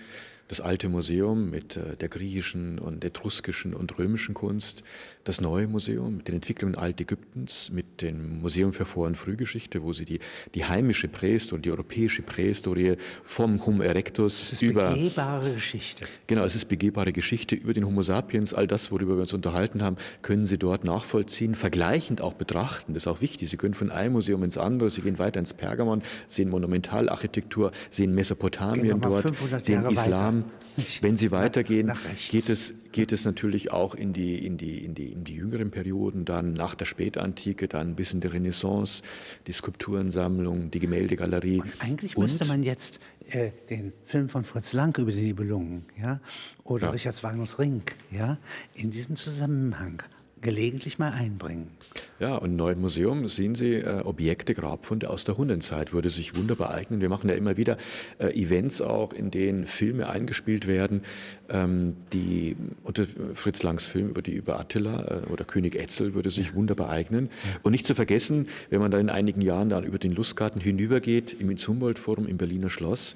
das 0.47 0.62
alte 0.62 0.89
Museum 0.89 1.49
mit 1.49 1.75
äh, 1.75 1.95
der 1.95 2.10
griechischen 2.10 2.77
und 2.77 3.03
etruskischen 3.03 3.73
und 3.73 3.97
römischen 3.97 4.36
Kunst, 4.36 4.84
das 5.23 5.41
neue 5.41 5.67
Museum 5.67 6.17
mit 6.17 6.27
den 6.27 6.36
Entwicklungen 6.36 6.75
Altägyptens, 6.75 7.71
mit 7.71 8.01
dem 8.01 8.41
Museum 8.41 8.71
für 8.71 8.86
Vor- 8.86 9.08
und 9.08 9.15
Frühgeschichte, 9.15 9.81
wo 9.81 9.91
sie 9.91 10.05
die, 10.05 10.19
die 10.53 10.65
heimische 10.65 11.08
Prähistorie, 11.08 11.62
die 11.63 11.71
europäische 11.71 12.21
Prähistorie 12.21 12.97
vom 13.23 13.65
Homo 13.65 13.81
erectus 13.81 14.43
es 14.43 14.53
ist 14.53 14.62
über... 14.62 14.91
begehbare 14.91 15.53
Geschichte. 15.53 16.05
Genau, 16.27 16.43
es 16.43 16.55
ist 16.55 16.65
begehbare 16.65 17.12
Geschichte 17.12 17.55
über 17.55 17.73
den 17.73 17.86
Homo 17.86 18.03
sapiens. 18.03 18.53
All 18.53 18.67
das, 18.67 18.91
worüber 18.91 19.15
wir 19.15 19.21
uns 19.21 19.34
unterhalten 19.34 19.81
haben, 19.81 19.97
können 20.21 20.45
Sie 20.45 20.60
dort 20.60 20.84
nachvollziehen, 20.84 21.55
vergleichend 21.55 22.21
auch 22.21 22.34
betrachten. 22.34 22.93
Das 22.93 23.03
ist 23.03 23.08
auch 23.08 23.21
wichtig. 23.21 23.49
Sie 23.49 23.58
können 23.58 23.73
von 23.73 23.89
einem 23.89 24.13
Museum 24.13 24.43
ins 24.43 24.60
andere, 24.60 24.91
Sie 24.91 25.01
gehen 25.01 25.17
weiter 25.17 25.39
ins 25.39 25.55
Pergamon, 25.55 26.03
sehen 26.27 26.49
Monumentalarchitektur, 26.49 27.71
sehen 27.89 28.13
Mesopotamien 28.13 29.01
dort, 29.01 29.25
den 29.67 29.86
Islam. 29.86 30.34
Weiter. 30.34 30.34
Wenn 31.01 31.15
Sie 31.15 31.31
weitergehen, 31.31 31.93
geht 32.29 32.49
es, 32.49 32.75
geht 32.91 33.13
es 33.13 33.23
natürlich 33.23 33.71
auch 33.71 33.95
in 33.95 34.11
die, 34.11 34.45
in, 34.45 34.57
die, 34.57 34.83
in, 34.83 34.93
die, 34.93 35.11
in 35.11 35.23
die 35.23 35.35
jüngeren 35.35 35.71
Perioden, 35.71 36.25
dann 36.25 36.53
nach 36.53 36.75
der 36.75 36.85
Spätantike, 36.85 37.67
dann 37.67 37.95
bis 37.95 38.13
in 38.13 38.19
die 38.19 38.27
Renaissance, 38.27 39.01
die 39.47 39.53
Skulpturensammlung, 39.53 40.71
die 40.71 40.79
Gemäldegalerie. 40.79 41.61
Und 41.61 41.71
eigentlich 41.79 42.17
Und, 42.17 42.23
müsste 42.23 42.45
man 42.45 42.63
jetzt 42.63 42.99
äh, 43.29 43.51
den 43.69 43.93
Film 44.03 44.27
von 44.27 44.43
Fritz 44.43 44.73
Lang 44.73 44.97
über 44.97 45.11
die 45.11 45.21
Nibelungen 45.21 45.85
ja, 45.97 46.19
oder 46.63 46.87
ja. 46.87 46.91
Richard 46.91 47.23
Wagners 47.23 47.57
Ring 47.57 47.83
ja, 48.11 48.37
in 48.73 48.91
diesen 48.91 49.15
Zusammenhang 49.15 50.03
gelegentlich 50.41 50.99
mal 50.99 51.11
einbringen. 51.11 51.71
Ja, 52.19 52.36
und 52.36 52.51
im 52.51 52.55
neuen 52.55 52.81
Museum 52.81 53.27
sehen 53.27 53.55
Sie 53.55 53.73
äh, 53.73 54.01
Objekte, 54.01 54.53
Grabfunde 54.53 55.10
aus 55.10 55.25
der 55.25 55.38
Hundenzeit, 55.38 55.93
würde 55.93 56.10
sich 56.10 56.36
wunderbar 56.36 56.71
eignen. 56.71 57.01
Wir 57.01 57.10
machen 57.10 57.29
ja 57.29 57.36
immer 57.36 57.58
wieder 57.58 57.77
äh, 58.19 58.27
Events 58.39 58.81
auch, 58.81 59.13
in 59.13 59.31
denen 59.31 59.65
Filme 59.65 60.10
eingespielt 60.10 60.67
werden, 60.67 61.01
ähm, 61.49 61.95
die 62.13 62.55
unter 62.84 63.05
Fritz 63.34 63.63
Langs 63.63 63.86
Film 63.86 64.10
über 64.10 64.21
die 64.21 64.34
über 64.34 64.60
Attila 64.60 65.23
äh, 65.25 65.31
oder 65.31 65.45
König 65.45 65.75
Etzel 65.75 66.13
würde 66.13 66.31
sich 66.31 66.53
wunderbar 66.55 66.89
eignen. 66.89 67.29
Und 67.63 67.71
nicht 67.71 67.86
zu 67.86 67.95
vergessen, 67.95 68.47
wenn 68.69 68.79
man 68.79 68.91
dann 68.91 69.01
in 69.01 69.10
einigen 69.10 69.41
Jahren 69.41 69.69
dann 69.69 69.84
über 69.84 69.99
den 69.99 70.13
Lustgarten 70.13 70.62
hinübergeht, 70.62 71.36
im 71.39 71.55
Humboldt-Forum 71.55 72.27
im 72.27 72.38
Berliner 72.38 72.69
Schloss, 72.69 73.15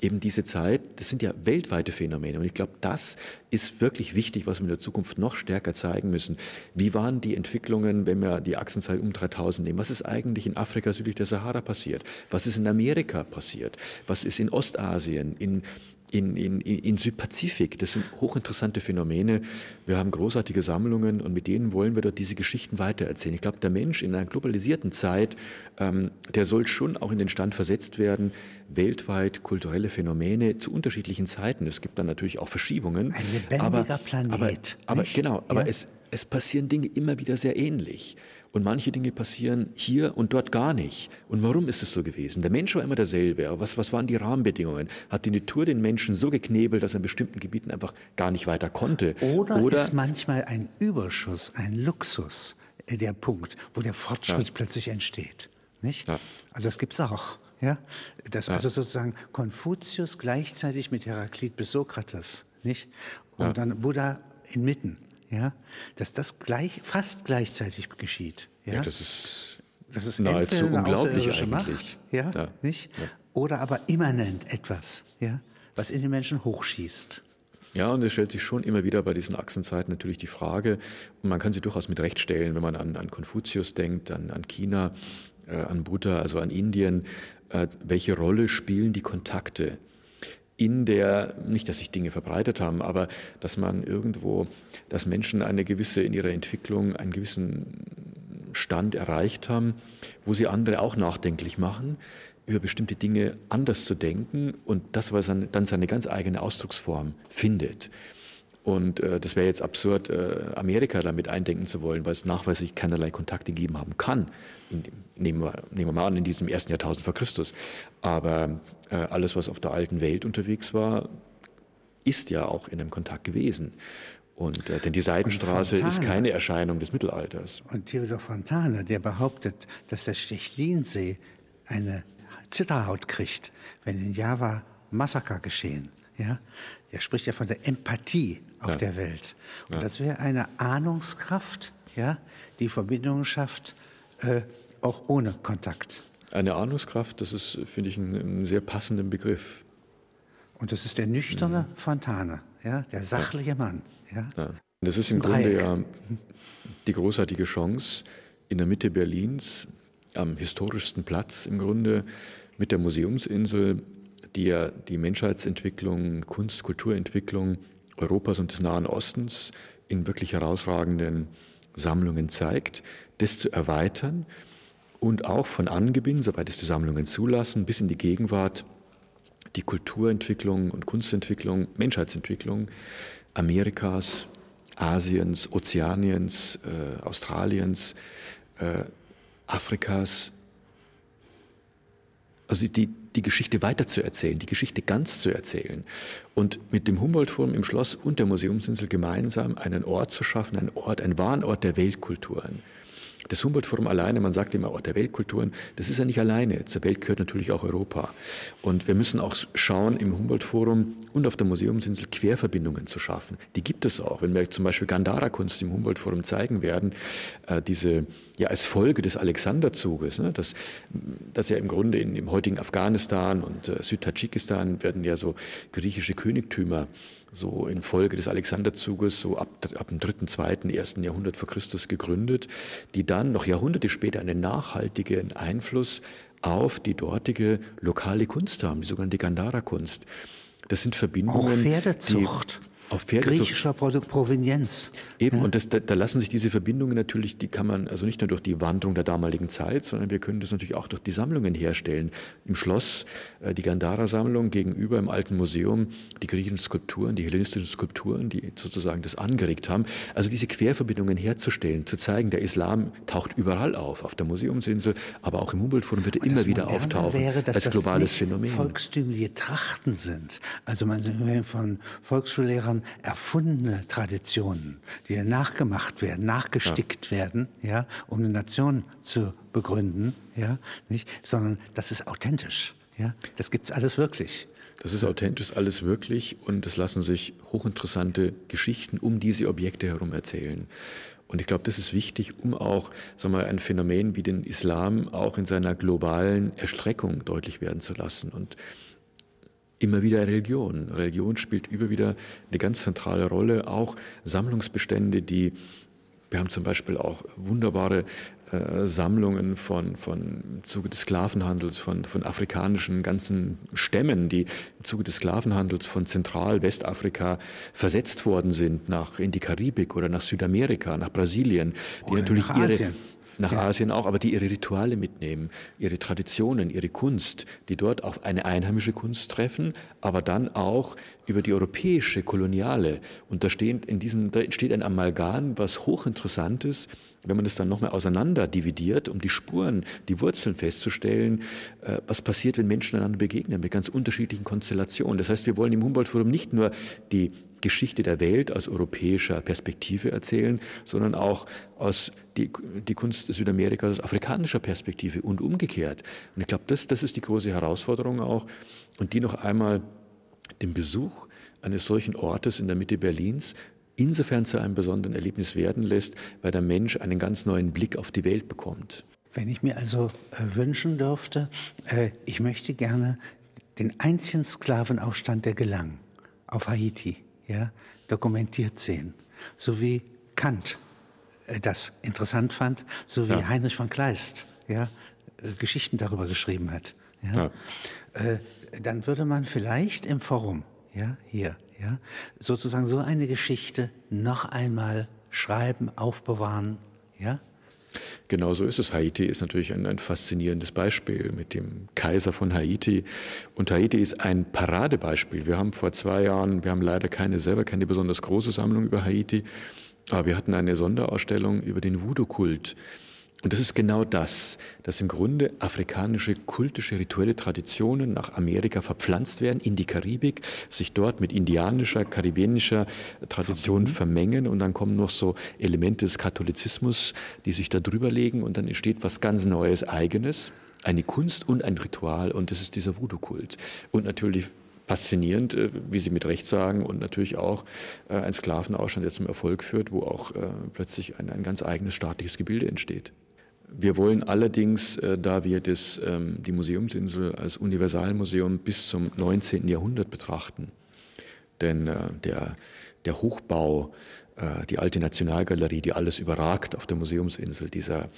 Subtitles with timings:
[0.00, 2.38] eben diese Zeit, das sind ja weltweite Phänomene.
[2.38, 3.16] Und ich glaube, das
[3.50, 6.36] ist wirklich wichtig, was wir in der Zukunft noch stärker zeigen müssen.
[6.74, 9.78] Wie waren die Entwicklungen, wenn wir die Achsenzeit um 3000 nehmen?
[9.78, 12.04] Was ist eigentlich in Afrika südlich der Sahara passiert?
[12.30, 13.76] Was ist in Amerika passiert?
[14.06, 15.62] Was ist in Ostasien, in
[16.10, 17.78] in, in, in Südpazifik.
[17.78, 19.42] Das sind hochinteressante Phänomene.
[19.86, 23.34] Wir haben großartige Sammlungen und mit denen wollen wir dort diese Geschichten weitererzählen.
[23.34, 25.36] Ich glaube, der Mensch in einer globalisierten Zeit,
[25.78, 28.32] ähm, der soll schon auch in den Stand versetzt werden,
[28.68, 31.66] weltweit kulturelle Phänomene zu unterschiedlichen Zeiten.
[31.66, 33.12] Es gibt dann natürlich auch Verschiebungen.
[33.12, 34.32] Ein lebendiger aber, Planet.
[34.86, 35.66] Aber, aber genau, aber ja?
[35.66, 38.16] es, es passieren Dinge immer wieder sehr ähnlich.
[38.52, 41.10] Und manche Dinge passieren hier und dort gar nicht.
[41.28, 42.40] Und warum ist es so gewesen?
[42.40, 43.48] Der Mensch war immer derselbe.
[43.48, 44.88] Aber was, was waren die Rahmenbedingungen?
[45.10, 48.46] Hat die Natur den Menschen so geknebelt, dass er in bestimmten Gebieten einfach gar nicht
[48.46, 49.14] weiter konnte?
[49.20, 52.56] Oder, Oder ist manchmal ein Überschuss, ein Luxus
[52.86, 54.52] äh, der Punkt, wo der Fortschritt ja.
[54.54, 55.50] plötzlich entsteht?
[55.82, 56.08] Nicht?
[56.08, 56.18] Ja.
[56.52, 57.38] Also das gibt es auch.
[57.60, 57.78] Ja?
[58.30, 58.54] Dass ja.
[58.54, 62.88] also sozusagen Konfuzius gleichzeitig mit Heraklit bis Sokrates, nicht?
[63.36, 64.18] Und dann Buddha
[64.52, 64.96] inmitten
[65.30, 65.52] ja,
[65.96, 68.48] dass das gleich, fast gleichzeitig geschieht.
[68.64, 69.62] Ja, ja das ist,
[69.92, 71.48] das ist nahezu unglaublich eigentlich.
[71.48, 72.48] Macht, ja, ja.
[72.62, 72.90] Nicht?
[72.98, 73.08] Ja.
[73.32, 75.40] Oder aber immanent etwas, ja,
[75.74, 77.22] was in den Menschen hochschießt.
[77.74, 80.78] Ja, und es stellt sich schon immer wieder bei diesen Achsenzeiten natürlich die Frage,
[81.22, 84.30] und man kann sie durchaus mit Recht stellen, wenn man an, an Konfuzius denkt, an,
[84.30, 84.92] an China,
[85.46, 87.04] äh, an Buddha, also an Indien,
[87.50, 89.78] äh, welche Rolle spielen die Kontakte
[90.58, 93.08] in der, nicht, dass sich Dinge verbreitet haben, aber
[93.40, 94.46] dass man irgendwo,
[94.88, 97.84] dass Menschen eine gewisse, in ihrer Entwicklung einen gewissen
[98.52, 99.74] Stand erreicht haben,
[100.26, 101.96] wo sie andere auch nachdenklich machen,
[102.46, 107.90] über bestimmte Dinge anders zu denken und das aber dann seine ganz eigene Ausdrucksform findet.
[108.64, 112.74] Und äh, das wäre jetzt absurd, äh, Amerika damit eindenken zu wollen, weil es nachweislich
[112.74, 114.30] keinerlei Kontakte gegeben haben kann.
[114.70, 114.82] In,
[115.16, 117.54] nehmen, wir, nehmen wir mal an, in diesem ersten Jahrtausend vor Christus.
[118.02, 118.60] Aber
[118.96, 121.08] alles, was auf der alten Welt unterwegs war,
[122.04, 123.74] ist ja auch in einem Kontakt gewesen.
[124.34, 127.62] Und, äh, denn die Seidenstraße ist keine Erscheinung des Mittelalters.
[127.72, 131.18] Und Theodor Fontane, der behauptet, dass der Stechlinsee
[131.66, 132.04] eine
[132.50, 133.52] Zitterhaut kriegt,
[133.84, 135.88] wenn in Java Massaker geschehen.
[136.16, 136.38] Ja?
[136.92, 138.76] Der spricht ja von der Empathie auf ja.
[138.76, 139.34] der Welt.
[139.68, 139.80] Und ja.
[139.80, 142.18] das wäre eine Ahnungskraft, ja,
[142.60, 143.74] die Verbindungen schafft,
[144.20, 144.42] äh,
[144.80, 146.02] auch ohne Kontakt.
[146.32, 149.64] Eine Ahnungskraft, das ist, finde ich, ein, ein sehr passenden Begriff.
[150.54, 151.76] Und das ist der nüchterne mhm.
[151.76, 153.82] Fontane, ja, der sachliche Mann.
[154.14, 154.28] Ja?
[154.36, 154.50] ja.
[154.80, 155.78] Das ist im Grunde ja
[156.86, 158.04] die großartige Chance,
[158.48, 159.66] in der Mitte Berlins,
[160.14, 162.04] am historischsten Platz im Grunde,
[162.56, 163.82] mit der Museumsinsel,
[164.34, 167.58] die ja die Menschheitsentwicklung, Kunst, Kulturentwicklung
[167.96, 169.50] Europas und des Nahen Ostens
[169.88, 171.28] in wirklich herausragenden
[171.74, 172.82] Sammlungen zeigt,
[173.18, 174.26] das zu erweitern
[175.00, 178.64] und auch von Angewinn, soweit es die Sammlungen zulassen, bis in die Gegenwart
[179.56, 182.68] die Kulturentwicklung und Kunstentwicklung, Menschheitsentwicklung
[183.38, 184.26] Amerikas,
[184.76, 187.94] Asiens, Ozeaniens, äh, Australiens,
[188.58, 188.84] äh,
[189.46, 190.32] Afrikas,
[192.48, 195.84] also die, die Geschichte weiterzuerzählen, die Geschichte ganz zu erzählen
[196.34, 200.70] und mit dem Humboldt-Forum im Schloss und der Museumsinsel gemeinsam einen Ort zu schaffen, einen
[200.74, 202.62] Ort, einen wahren Ort der Weltkulturen.
[203.26, 206.64] Das Humboldt-Forum alleine, man sagt immer Ort der Weltkulturen, das ist ja nicht alleine.
[206.66, 208.08] Zur Welt gehört natürlich auch Europa.
[208.62, 213.36] Und wir müssen auch schauen, im Humboldt-Forum und auf der Museumsinsel Querverbindungen zu schaffen.
[213.56, 214.22] Die gibt es auch.
[214.22, 216.92] Wenn wir zum Beispiel Gandhara-Kunst im Humboldt-Forum zeigen werden,
[217.48, 220.54] äh, diese ja als Folge des Alexanderzuges, ne, das,
[221.34, 225.34] das ja im Grunde in, im heutigen Afghanistan und äh, Südtadschikistan werden ja so
[225.72, 226.86] griechische Königtümer
[227.32, 231.88] so in Folge des Alexanderzuges so ab, ab dem dritten, zweiten, ersten Jahrhundert vor Christus
[231.88, 232.48] gegründet,
[232.94, 236.02] die dann noch Jahrhunderte später einen nachhaltigen Einfluss
[236.40, 240.06] auf die dortige lokale Kunst haben, die sogenannte Gandhara-Kunst.
[240.68, 241.52] Das sind Verbindungen.
[241.52, 242.60] Auch Pferdezucht.
[242.62, 244.92] Die, auf Pferde Griechischer so, Provenienz.
[245.18, 245.44] Eben, ja.
[245.44, 248.28] und das, da, da, lassen sich diese Verbindungen natürlich, die kann man also nicht nur
[248.28, 251.54] durch die Wanderung der damaligen Zeit, sondern wir können das natürlich auch durch die Sammlungen
[251.54, 252.10] herstellen.
[252.46, 253.04] Im Schloss
[253.40, 255.88] äh, die Gandhara-Sammlung, gegenüber im Alten Museum
[256.22, 259.84] die griechischen Skulpturen, die hellenistischen Skulpturen, die sozusagen das angeregt haben.
[260.14, 265.42] Also diese Querverbindungen herzustellen, zu zeigen, der Islam taucht überall auf, auf der Museumsinsel, aber
[265.42, 268.50] auch im Humboldt-Forum wird er immer wieder auftauchen wäre, dass als das globales Phänomen.
[268.50, 270.40] volkstümliche Trachten sind.
[270.64, 271.02] Also man
[271.44, 277.18] von Volksschullehrern erfundene Traditionen, die nachgemacht werden, nachgestickt ja.
[277.18, 283.50] werden, ja, um eine Nation zu begründen, ja, nicht, sondern das ist authentisch, ja, das
[283.50, 284.48] gibt's alles wirklich.
[284.80, 290.12] Das ist authentisch alles wirklich und es lassen sich hochinteressante Geschichten um diese Objekte herum
[290.12, 290.68] erzählen.
[291.26, 295.08] Und ich glaube, das ist wichtig, um auch sagen wir, ein Phänomen wie den Islam
[295.08, 298.30] auch in seiner globalen Erstreckung deutlich werden zu lassen.
[298.30, 298.56] Und
[299.78, 300.90] immer wieder Religion.
[300.92, 302.16] Religion spielt immer wieder
[302.50, 305.52] eine ganz zentrale Rolle, auch Sammlungsbestände, die
[306.30, 308.04] wir haben zum Beispiel auch wunderbare
[308.52, 314.84] äh, Sammlungen von, von im Zuge des Sklavenhandels, von, von afrikanischen ganzen Stämmen, die im
[314.84, 317.38] Zuge des Sklavenhandels von Zentral-Westafrika
[317.72, 321.74] versetzt worden sind nach in die Karibik oder nach Südamerika, nach Brasilien,
[322.06, 322.92] die oder natürlich ihre
[323.38, 323.60] nach ja.
[323.60, 328.44] Asien auch, aber die ihre Rituale mitnehmen, ihre Traditionen, ihre Kunst, die dort auf eine
[328.44, 330.96] einheimische Kunst treffen, aber dann auch
[331.26, 333.00] über die europäische koloniale.
[333.28, 336.88] Und da, stehen in diesem, da entsteht ein Amalgam, was hochinteressant ist,
[337.28, 341.42] wenn man das dann nochmal auseinander dividiert, um die Spuren, die Wurzeln festzustellen,
[341.82, 345.18] äh, was passiert, wenn Menschen einander begegnen mit ganz unterschiedlichen Konstellationen.
[345.18, 346.70] Das heißt, wir wollen im Humboldt-Forum nicht nur
[347.12, 352.50] die Geschichte der Welt aus europäischer Perspektive erzählen, sondern auch aus die,
[352.86, 356.02] die Kunst Südamerikas aus afrikanischer Perspektive und umgekehrt.
[356.36, 358.46] Und ich glaube, das, das ist die große Herausforderung auch.
[358.98, 359.82] Und die noch einmal
[360.62, 361.26] den Besuch
[361.62, 363.54] eines solchen Ortes in der Mitte Berlins
[363.98, 368.10] insofern zu einem besonderen Erlebnis werden lässt, weil der Mensch einen ganz neuen Blick auf
[368.10, 369.04] die Welt bekommt.
[369.34, 371.48] Wenn ich mir also äh, wünschen dürfte,
[371.86, 373.18] äh, ich möchte gerne
[373.78, 375.98] den einzigen Sklavenaufstand, der gelang,
[376.46, 377.72] auf Haiti, ja,
[378.08, 379.14] dokumentiert sehen.
[379.56, 380.02] So wie
[380.34, 380.78] Kant
[381.46, 383.48] äh, das interessant fand, so wie ja.
[383.48, 384.88] Heinrich von Kleist ja,
[385.58, 387.50] Geschichten darüber geschrieben hat, ja,
[388.14, 388.40] ja.
[388.82, 391.98] Dann würde man vielleicht im Forum, ja, hier, ja,
[392.38, 396.78] sozusagen so eine Geschichte noch einmal schreiben, aufbewahren,
[397.18, 397.40] ja,
[398.28, 398.92] Genau so ist es.
[398.92, 403.04] Haiti ist natürlich ein, ein, faszinierendes Beispiel mit dem Kaiser von Haiti.
[403.54, 405.46] Und Haiti ist ein Paradebeispiel.
[405.46, 409.04] Wir haben vor zwei Jahren, wir haben leider keine selber keine besonders große Sammlung über
[409.04, 409.44] Haiti,
[410.10, 412.76] aber wir hatten eine Sonderausstellung über den Voodoo-Kult.
[413.44, 419.40] Und das ist genau das, dass im Grunde afrikanische kultische rituelle Traditionen nach Amerika verpflanzt
[419.40, 422.86] werden, in die Karibik, sich dort mit indianischer, karibianischer
[423.28, 428.42] Tradition vermengen und dann kommen noch so Elemente des Katholizismus, die sich da drüber legen
[428.42, 430.50] und dann entsteht was ganz Neues, Eigenes,
[430.82, 433.56] eine Kunst und ein Ritual und das ist dieser Voodoo-Kult.
[433.92, 434.46] Und natürlich
[434.88, 437.64] faszinierend, äh, wie Sie mit Recht sagen, und natürlich auch
[438.08, 441.94] äh, ein Sklavenausstand, der zum Erfolg führt, wo auch äh, plötzlich ein, ein ganz eigenes
[441.94, 443.12] staatliches Gebilde entsteht.
[443.70, 449.68] Wir wollen allerdings, äh, da wir das, ähm, die Museumsinsel als Universalmuseum bis zum 19.
[449.68, 450.72] Jahrhundert betrachten,
[451.60, 452.56] denn äh, der,
[453.08, 453.92] der Hochbau
[454.36, 457.70] äh, die alte Nationalgalerie, die alles überragt auf der Museumsinsel.
[457.70, 458.08] Dieser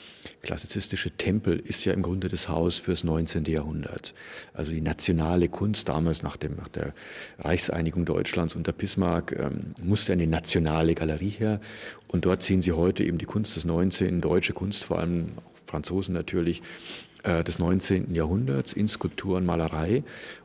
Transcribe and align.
klassizistische 0.42 1.12
Tempel 1.12 1.58
ist 1.58 1.84
ja 1.84 1.92
im 1.92 2.02
Grunde 2.02 2.28
das 2.28 2.48
Haus 2.48 2.78
fürs 2.78 3.04
19. 3.04 3.44
Jahrhundert. 3.44 4.14
Also 4.52 4.72
die 4.72 4.80
nationale 4.80 5.48
Kunst 5.48 5.88
damals 5.88 6.22
nach, 6.22 6.36
dem, 6.36 6.56
nach 6.56 6.68
der 6.68 6.92
Reichseinigung 7.38 8.04
Deutschlands 8.04 8.56
unter 8.56 8.72
Bismarck 8.72 9.32
ähm, 9.38 9.74
musste 9.82 10.12
eine 10.12 10.26
nationale 10.26 10.94
Galerie 10.94 11.30
her. 11.30 11.60
Und 12.08 12.24
dort 12.26 12.42
sehen 12.42 12.60
Sie 12.60 12.72
heute 12.72 13.04
eben 13.04 13.18
die 13.18 13.26
Kunst 13.26 13.56
des 13.56 13.64
19., 13.64 14.20
deutsche 14.20 14.52
Kunst, 14.52 14.84
vor 14.84 14.98
allem 14.98 15.32
Franzosen 15.66 16.12
natürlich, 16.12 16.62
des 17.22 17.58
19. 17.58 18.14
Jahrhunderts 18.14 18.72
in 18.72 18.88
Skulptur 18.88 19.36
und 19.36 19.46
Malerei. 19.46 20.02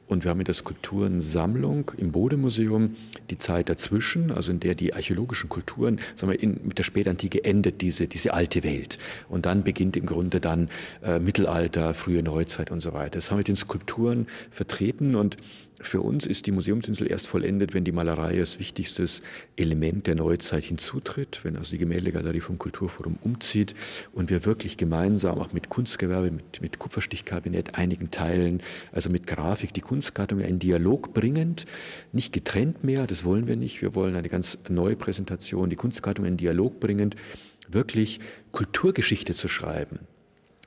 Und 0.08 0.24
wir 0.24 0.30
haben 0.30 0.40
in 0.40 0.46
der 0.46 0.54
Skulpturensammlung 0.54 1.92
im 1.98 2.12
Bodemuseum 2.12 2.96
die 3.32 3.38
Zeit 3.40 3.70
dazwischen, 3.70 4.32
also 4.32 4.52
in 4.52 4.60
der 4.60 4.76
die 4.76 4.94
archäologischen 4.94 5.50
Kulturen, 5.50 6.00
sagen 6.16 6.32
wir, 6.32 6.40
in, 6.40 6.60
mit 6.64 6.78
der 6.78 6.84
Spätantike 6.84 7.44
endet 7.44 7.82
diese, 7.82 8.08
diese 8.08 8.34
alte 8.34 8.64
Welt. 8.64 9.00
Und 9.30 9.48
dann 9.48 9.64
beginnt 9.64 9.98
im 9.98 10.06
Grunde 10.06 10.40
dann 10.40 10.70
äh, 11.04 11.18
Mittelalter, 11.18 11.96
frühe 11.96 12.22
Neuzeit 12.22 12.70
und 12.70 12.82
so 12.82 12.94
weiter. 12.94 13.12
Das 13.12 13.32
haben 13.32 13.40
wir 13.40 13.44
den 13.44 13.56
Skulpturen 13.56 14.28
vertreten 14.52 15.16
und 15.16 15.38
für 15.82 16.02
uns 16.02 16.26
ist 16.26 16.48
die 16.48 16.52
Museumsinsel 16.52 17.10
erst 17.10 17.28
vollendet, 17.28 17.74
wenn 17.74 17.84
die 17.84 17.92
Malerei 17.92 18.40
als 18.40 18.60
wichtigstes 18.60 19.22
Element 19.56 20.08
der 20.08 20.16
Neuzeit 20.16 20.64
hinzutritt, 20.64 21.42
wenn 21.44 21.58
also 21.58 21.72
die 21.72 21.78
Gemäldegalerie 21.78 22.40
vom 22.40 22.58
Kulturforum 22.58 23.18
umzieht 23.22 23.74
und 24.14 24.30
wir 24.30 24.46
wirklich 24.46 24.78
gemeinsam 24.78 25.40
auch 25.40 25.52
mit 25.52 25.70
Kunstgewerbe, 25.70 26.32
mit, 26.32 26.62
mit 26.62 26.80
Kupferstichkabinett, 26.80 27.76
einigen 27.76 28.10
Teilen, 28.10 28.62
also 28.92 29.10
mit 29.10 29.28
Grafik, 29.28 29.74
die 29.74 29.82
Kunstgattung 29.82 30.40
in 30.40 30.60
Dialog 30.60 31.14
bringend, 31.14 31.66
nicht 32.14 32.32
getrennt 32.32 32.84
mehr, 32.84 33.06
das 33.06 33.26
wollen 33.26 33.48
wir 33.48 33.58
nicht, 33.58 33.82
wir 33.82 33.96
wollen 33.96 34.16
eine 34.16 34.30
ganz 34.30 34.58
neue 34.70 34.96
Präsentation, 34.96 35.70
die 35.70 35.76
Kunstgattung 35.76 36.26
in 36.26 36.38
Dialog 36.38 36.80
bringend, 36.80 37.16
wirklich 37.68 38.20
Kulturgeschichte 38.52 39.34
zu 39.34 39.48
schreiben. 39.48 40.00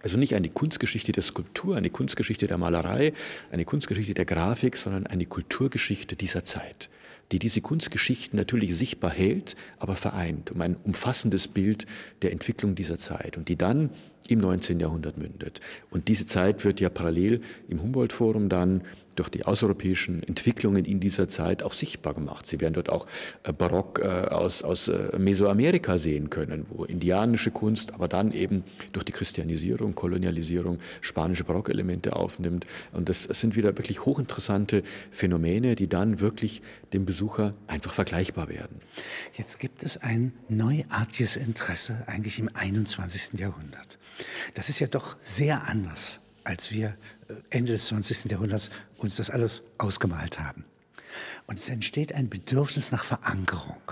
Also 0.02 0.18
nicht 0.18 0.34
eine 0.34 0.48
Kunstgeschichte 0.48 1.12
der 1.12 1.22
Skulptur, 1.22 1.76
eine 1.76 1.90
Kunstgeschichte 1.90 2.46
der 2.46 2.58
Malerei, 2.58 3.12
eine 3.50 3.64
Kunstgeschichte 3.64 4.14
der 4.14 4.24
Grafik, 4.24 4.76
sondern 4.76 5.06
eine 5.06 5.26
Kulturgeschichte 5.26 6.16
dieser 6.16 6.44
Zeit, 6.44 6.88
die 7.32 7.38
diese 7.38 7.60
Kunstgeschichten 7.60 8.36
natürlich 8.36 8.76
sichtbar 8.76 9.10
hält, 9.10 9.56
aber 9.78 9.96
vereint, 9.96 10.52
um 10.52 10.60
ein 10.60 10.76
umfassendes 10.76 11.48
Bild 11.48 11.86
der 12.22 12.32
Entwicklung 12.32 12.74
dieser 12.74 12.98
Zeit 12.98 13.36
und 13.36 13.48
die 13.48 13.56
dann 13.56 13.90
im 14.28 14.40
19. 14.40 14.78
Jahrhundert 14.78 15.16
mündet. 15.16 15.60
Und 15.90 16.08
diese 16.08 16.26
Zeit 16.26 16.64
wird 16.64 16.80
ja 16.80 16.90
parallel 16.90 17.40
im 17.68 17.82
Humboldt-Forum 17.82 18.48
dann 18.48 18.82
durch 19.18 19.28
die 19.28 19.44
außereuropäischen 19.44 20.22
Entwicklungen 20.22 20.84
in 20.84 21.00
dieser 21.00 21.28
Zeit 21.28 21.62
auch 21.62 21.72
sichtbar 21.72 22.14
gemacht. 22.14 22.46
Sie 22.46 22.60
werden 22.60 22.74
dort 22.74 22.88
auch 22.88 23.06
äh, 23.42 23.52
Barock 23.52 23.98
äh, 23.98 24.06
aus, 24.06 24.62
aus 24.62 24.88
äh, 24.88 25.18
Mesoamerika 25.18 25.98
sehen 25.98 26.30
können, 26.30 26.66
wo 26.70 26.84
indianische 26.84 27.50
Kunst, 27.50 27.94
aber 27.94 28.08
dann 28.08 28.32
eben 28.32 28.64
durch 28.92 29.04
die 29.04 29.12
Christianisierung, 29.12 29.94
Kolonialisierung 29.94 30.78
spanische 31.00 31.44
Barockelemente 31.44 32.14
aufnimmt. 32.14 32.66
Und 32.92 33.08
das 33.08 33.24
sind 33.24 33.56
wieder 33.56 33.76
wirklich 33.76 34.04
hochinteressante 34.04 34.82
Phänomene, 35.10 35.74
die 35.74 35.88
dann 35.88 36.20
wirklich 36.20 36.62
dem 36.92 37.04
Besucher 37.04 37.54
einfach 37.66 37.92
vergleichbar 37.92 38.48
werden. 38.48 38.78
Jetzt 39.34 39.58
gibt 39.58 39.82
es 39.82 39.96
ein 39.98 40.32
neuartiges 40.48 41.36
Interesse 41.36 42.04
eigentlich 42.06 42.38
im 42.38 42.50
21. 42.54 43.38
Jahrhundert. 43.38 43.98
Das 44.54 44.68
ist 44.68 44.78
ja 44.80 44.86
doch 44.86 45.16
sehr 45.18 45.68
anders, 45.68 46.20
als 46.44 46.72
wir 46.72 46.96
Ende 47.50 47.72
des 47.72 47.86
20. 47.86 48.30
Jahrhunderts 48.30 48.70
uns 48.96 49.16
das 49.16 49.30
alles 49.30 49.62
ausgemalt 49.78 50.38
haben. 50.38 50.64
Und 51.46 51.58
es 51.58 51.68
entsteht 51.68 52.12
ein 52.12 52.28
Bedürfnis 52.28 52.92
nach 52.92 53.04
Verankerung. 53.04 53.82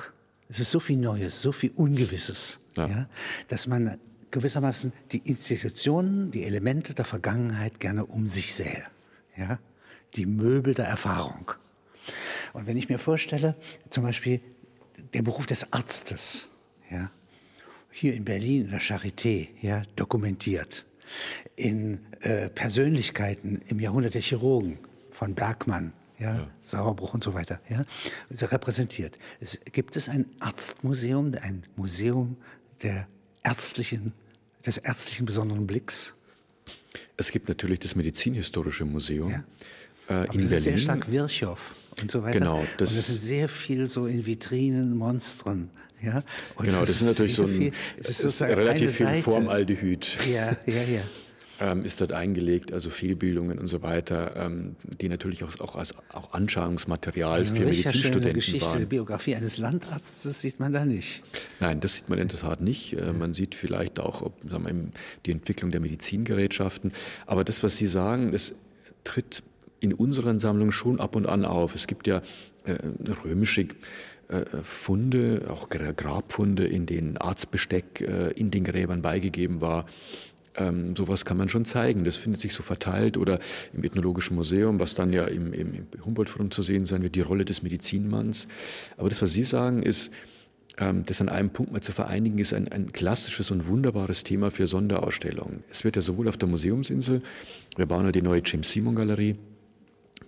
Es 0.48 0.60
ist 0.60 0.70
so 0.70 0.80
viel 0.80 0.96
Neues, 0.96 1.42
so 1.42 1.52
viel 1.52 1.70
Ungewisses, 1.74 2.60
ja. 2.76 2.86
ja. 2.86 3.08
dass 3.48 3.66
man 3.66 3.98
gewissermaßen 4.30 4.92
die 5.12 5.18
Institutionen, 5.18 6.30
die 6.30 6.44
Elemente 6.44 6.94
der 6.94 7.04
Vergangenheit 7.04 7.80
gerne 7.80 8.06
um 8.06 8.26
sich 8.26 8.54
sähe. 8.54 8.84
Ja? 9.36 9.58
Die 10.14 10.26
Möbel 10.26 10.74
der 10.74 10.86
Erfahrung. 10.86 11.52
Und 12.52 12.66
wenn 12.66 12.76
ich 12.76 12.88
mir 12.88 12.98
vorstelle, 12.98 13.56
zum 13.90 14.04
Beispiel 14.04 14.40
der 15.14 15.22
Beruf 15.22 15.46
des 15.46 15.72
Arztes, 15.72 16.48
ja, 16.90 17.10
hier 17.90 18.14
in 18.14 18.24
Berlin 18.24 18.66
in 18.66 18.70
der 18.70 18.80
Charité, 18.80 19.48
ja, 19.60 19.82
dokumentiert, 19.96 20.85
in 21.56 22.00
äh, 22.20 22.48
Persönlichkeiten 22.48 23.62
im 23.68 23.80
Jahrhundert 23.80 24.14
der 24.14 24.22
Chirurgen 24.22 24.78
von 25.10 25.34
Bergmann, 25.34 25.92
ja, 26.18 26.36
ja. 26.36 26.50
Sauerbruch 26.60 27.14
und 27.14 27.22
so 27.22 27.34
weiter, 27.34 27.60
ja, 27.68 27.84
repräsentiert. 28.46 29.18
Es, 29.40 29.58
gibt 29.72 29.96
es 29.96 30.08
ein 30.08 30.26
Arztmuseum, 30.40 31.32
ein 31.40 31.64
Museum 31.76 32.36
der 32.82 33.08
ärztlichen, 33.42 34.12
des 34.64 34.78
ärztlichen 34.78 35.26
besonderen 35.26 35.66
Blicks? 35.66 36.16
Es 37.16 37.30
gibt 37.30 37.48
natürlich 37.48 37.78
das 37.80 37.94
Medizinhistorische 37.94 38.84
Museum 38.84 39.30
ja. 39.30 39.44
Äh, 40.08 40.12
in 40.12 40.24
das 40.24 40.32
Berlin. 40.32 40.52
Ist 40.52 40.62
sehr 40.62 40.78
stark 40.78 41.10
Virchow 41.10 41.74
und 42.00 42.10
so 42.10 42.22
weiter. 42.22 42.38
Genau, 42.38 42.64
das, 42.78 42.90
und 42.90 42.98
das 42.98 43.06
sind 43.06 43.20
sehr 43.20 43.48
viel 43.48 43.88
so 43.88 44.06
in 44.06 44.26
Vitrinen, 44.26 44.96
Monstren. 44.96 45.70
Ja? 46.02 46.22
Und 46.56 46.66
genau, 46.66 46.80
das, 46.80 46.90
ist 46.90 47.02
natürlich 47.02 47.34
so 47.34 47.44
ein, 47.44 47.48
viel, 47.48 47.72
es 47.96 48.20
ist 48.20 48.42
relativ 48.42 48.96
viel 48.96 49.22
Formaldehyd. 49.22 50.18
Ja, 50.32 50.56
ja, 50.66 50.82
ja. 50.82 51.02
Ähm, 51.58 51.86
ist 51.86 52.02
dort 52.02 52.12
eingelegt, 52.12 52.70
also 52.70 52.90
Fehlbildungen 52.90 53.58
und 53.58 53.66
so 53.66 53.80
weiter, 53.80 54.36
ähm, 54.36 54.76
die 55.00 55.08
natürlich 55.08 55.42
auch, 55.42 55.58
auch 55.60 55.74
als 55.74 55.94
auch 56.12 56.34
Anschauungsmaterial 56.34 57.32
also 57.32 57.54
für 57.54 57.64
Medizinstudenten 57.64 58.34
Geschichte, 58.34 58.66
waren. 58.66 58.80
Die 58.80 58.84
Biografie 58.84 59.36
eines 59.36 59.56
Landarztes 59.56 60.42
sieht 60.42 60.60
man 60.60 60.74
da 60.74 60.84
nicht. 60.84 61.22
Nein, 61.58 61.80
das 61.80 61.94
sieht 61.94 62.10
man 62.10 62.18
in 62.18 62.28
der 62.28 62.38
Tat 62.38 62.60
nicht. 62.60 62.92
Äh, 62.92 63.14
man 63.14 63.32
sieht 63.32 63.54
vielleicht 63.54 63.98
auch 64.00 64.20
ob, 64.20 64.34
wir, 64.42 64.60
die 65.24 65.30
Entwicklung 65.30 65.70
der 65.70 65.80
Medizingerätschaften. 65.80 66.92
Aber 67.24 67.42
das, 67.42 67.62
was 67.62 67.78
Sie 67.78 67.86
sagen, 67.86 68.32
das 68.32 68.54
tritt 69.04 69.42
in 69.80 69.92
unseren 69.92 70.38
Sammlungen 70.38 70.72
schon 70.72 71.00
ab 71.00 71.16
und 71.16 71.26
an 71.26 71.44
auf. 71.44 71.74
Es 71.74 71.86
gibt 71.86 72.06
ja 72.06 72.22
äh, 72.64 72.76
römische 73.24 73.68
äh, 74.28 74.44
Funde, 74.62 75.46
auch 75.48 75.68
Grabfunde, 75.68 76.66
in 76.66 76.86
denen 76.86 77.16
Arztbesteck 77.16 78.00
äh, 78.00 78.30
in 78.32 78.50
den 78.50 78.64
Gräbern 78.64 79.02
beigegeben 79.02 79.60
war. 79.60 79.86
Ähm, 80.56 80.96
sowas 80.96 81.24
kann 81.24 81.36
man 81.36 81.48
schon 81.48 81.64
zeigen. 81.64 82.04
Das 82.04 82.16
findet 82.16 82.40
sich 82.40 82.54
so 82.54 82.62
verteilt 82.62 83.18
oder 83.18 83.38
im 83.72 83.84
Ethnologischen 83.84 84.34
Museum, 84.36 84.80
was 84.80 84.94
dann 84.94 85.12
ja 85.12 85.26
im, 85.26 85.52
im, 85.52 85.74
im 85.74 86.04
Humboldt-Forum 86.04 86.50
zu 86.50 86.62
sehen 86.62 86.86
sein 86.86 87.02
wird, 87.02 87.14
die 87.14 87.20
Rolle 87.20 87.44
des 87.44 87.62
Medizinmanns. 87.62 88.48
Aber 88.96 89.08
das, 89.08 89.20
was 89.22 89.32
Sie 89.32 89.44
sagen, 89.44 89.82
ist, 89.82 90.10
ähm, 90.78 91.04
das 91.06 91.20
an 91.20 91.28
einem 91.28 91.50
Punkt 91.50 91.72
mal 91.72 91.80
zu 91.80 91.92
vereinigen, 91.92 92.38
ist 92.38 92.52
ein, 92.52 92.68
ein 92.72 92.92
klassisches 92.92 93.50
und 93.50 93.66
wunderbares 93.66 94.24
Thema 94.24 94.50
für 94.50 94.66
Sonderausstellungen. 94.66 95.62
Es 95.70 95.84
wird 95.84 95.96
ja 95.96 96.02
sowohl 96.02 96.28
auf 96.28 96.36
der 96.36 96.48
Museumsinsel, 96.48 97.22
wir 97.76 97.86
bauen 97.86 98.06
ja 98.06 98.12
die 98.12 98.22
neue 98.22 98.42
James 98.44 98.70
Simon 98.70 98.94
Galerie, 98.94 99.36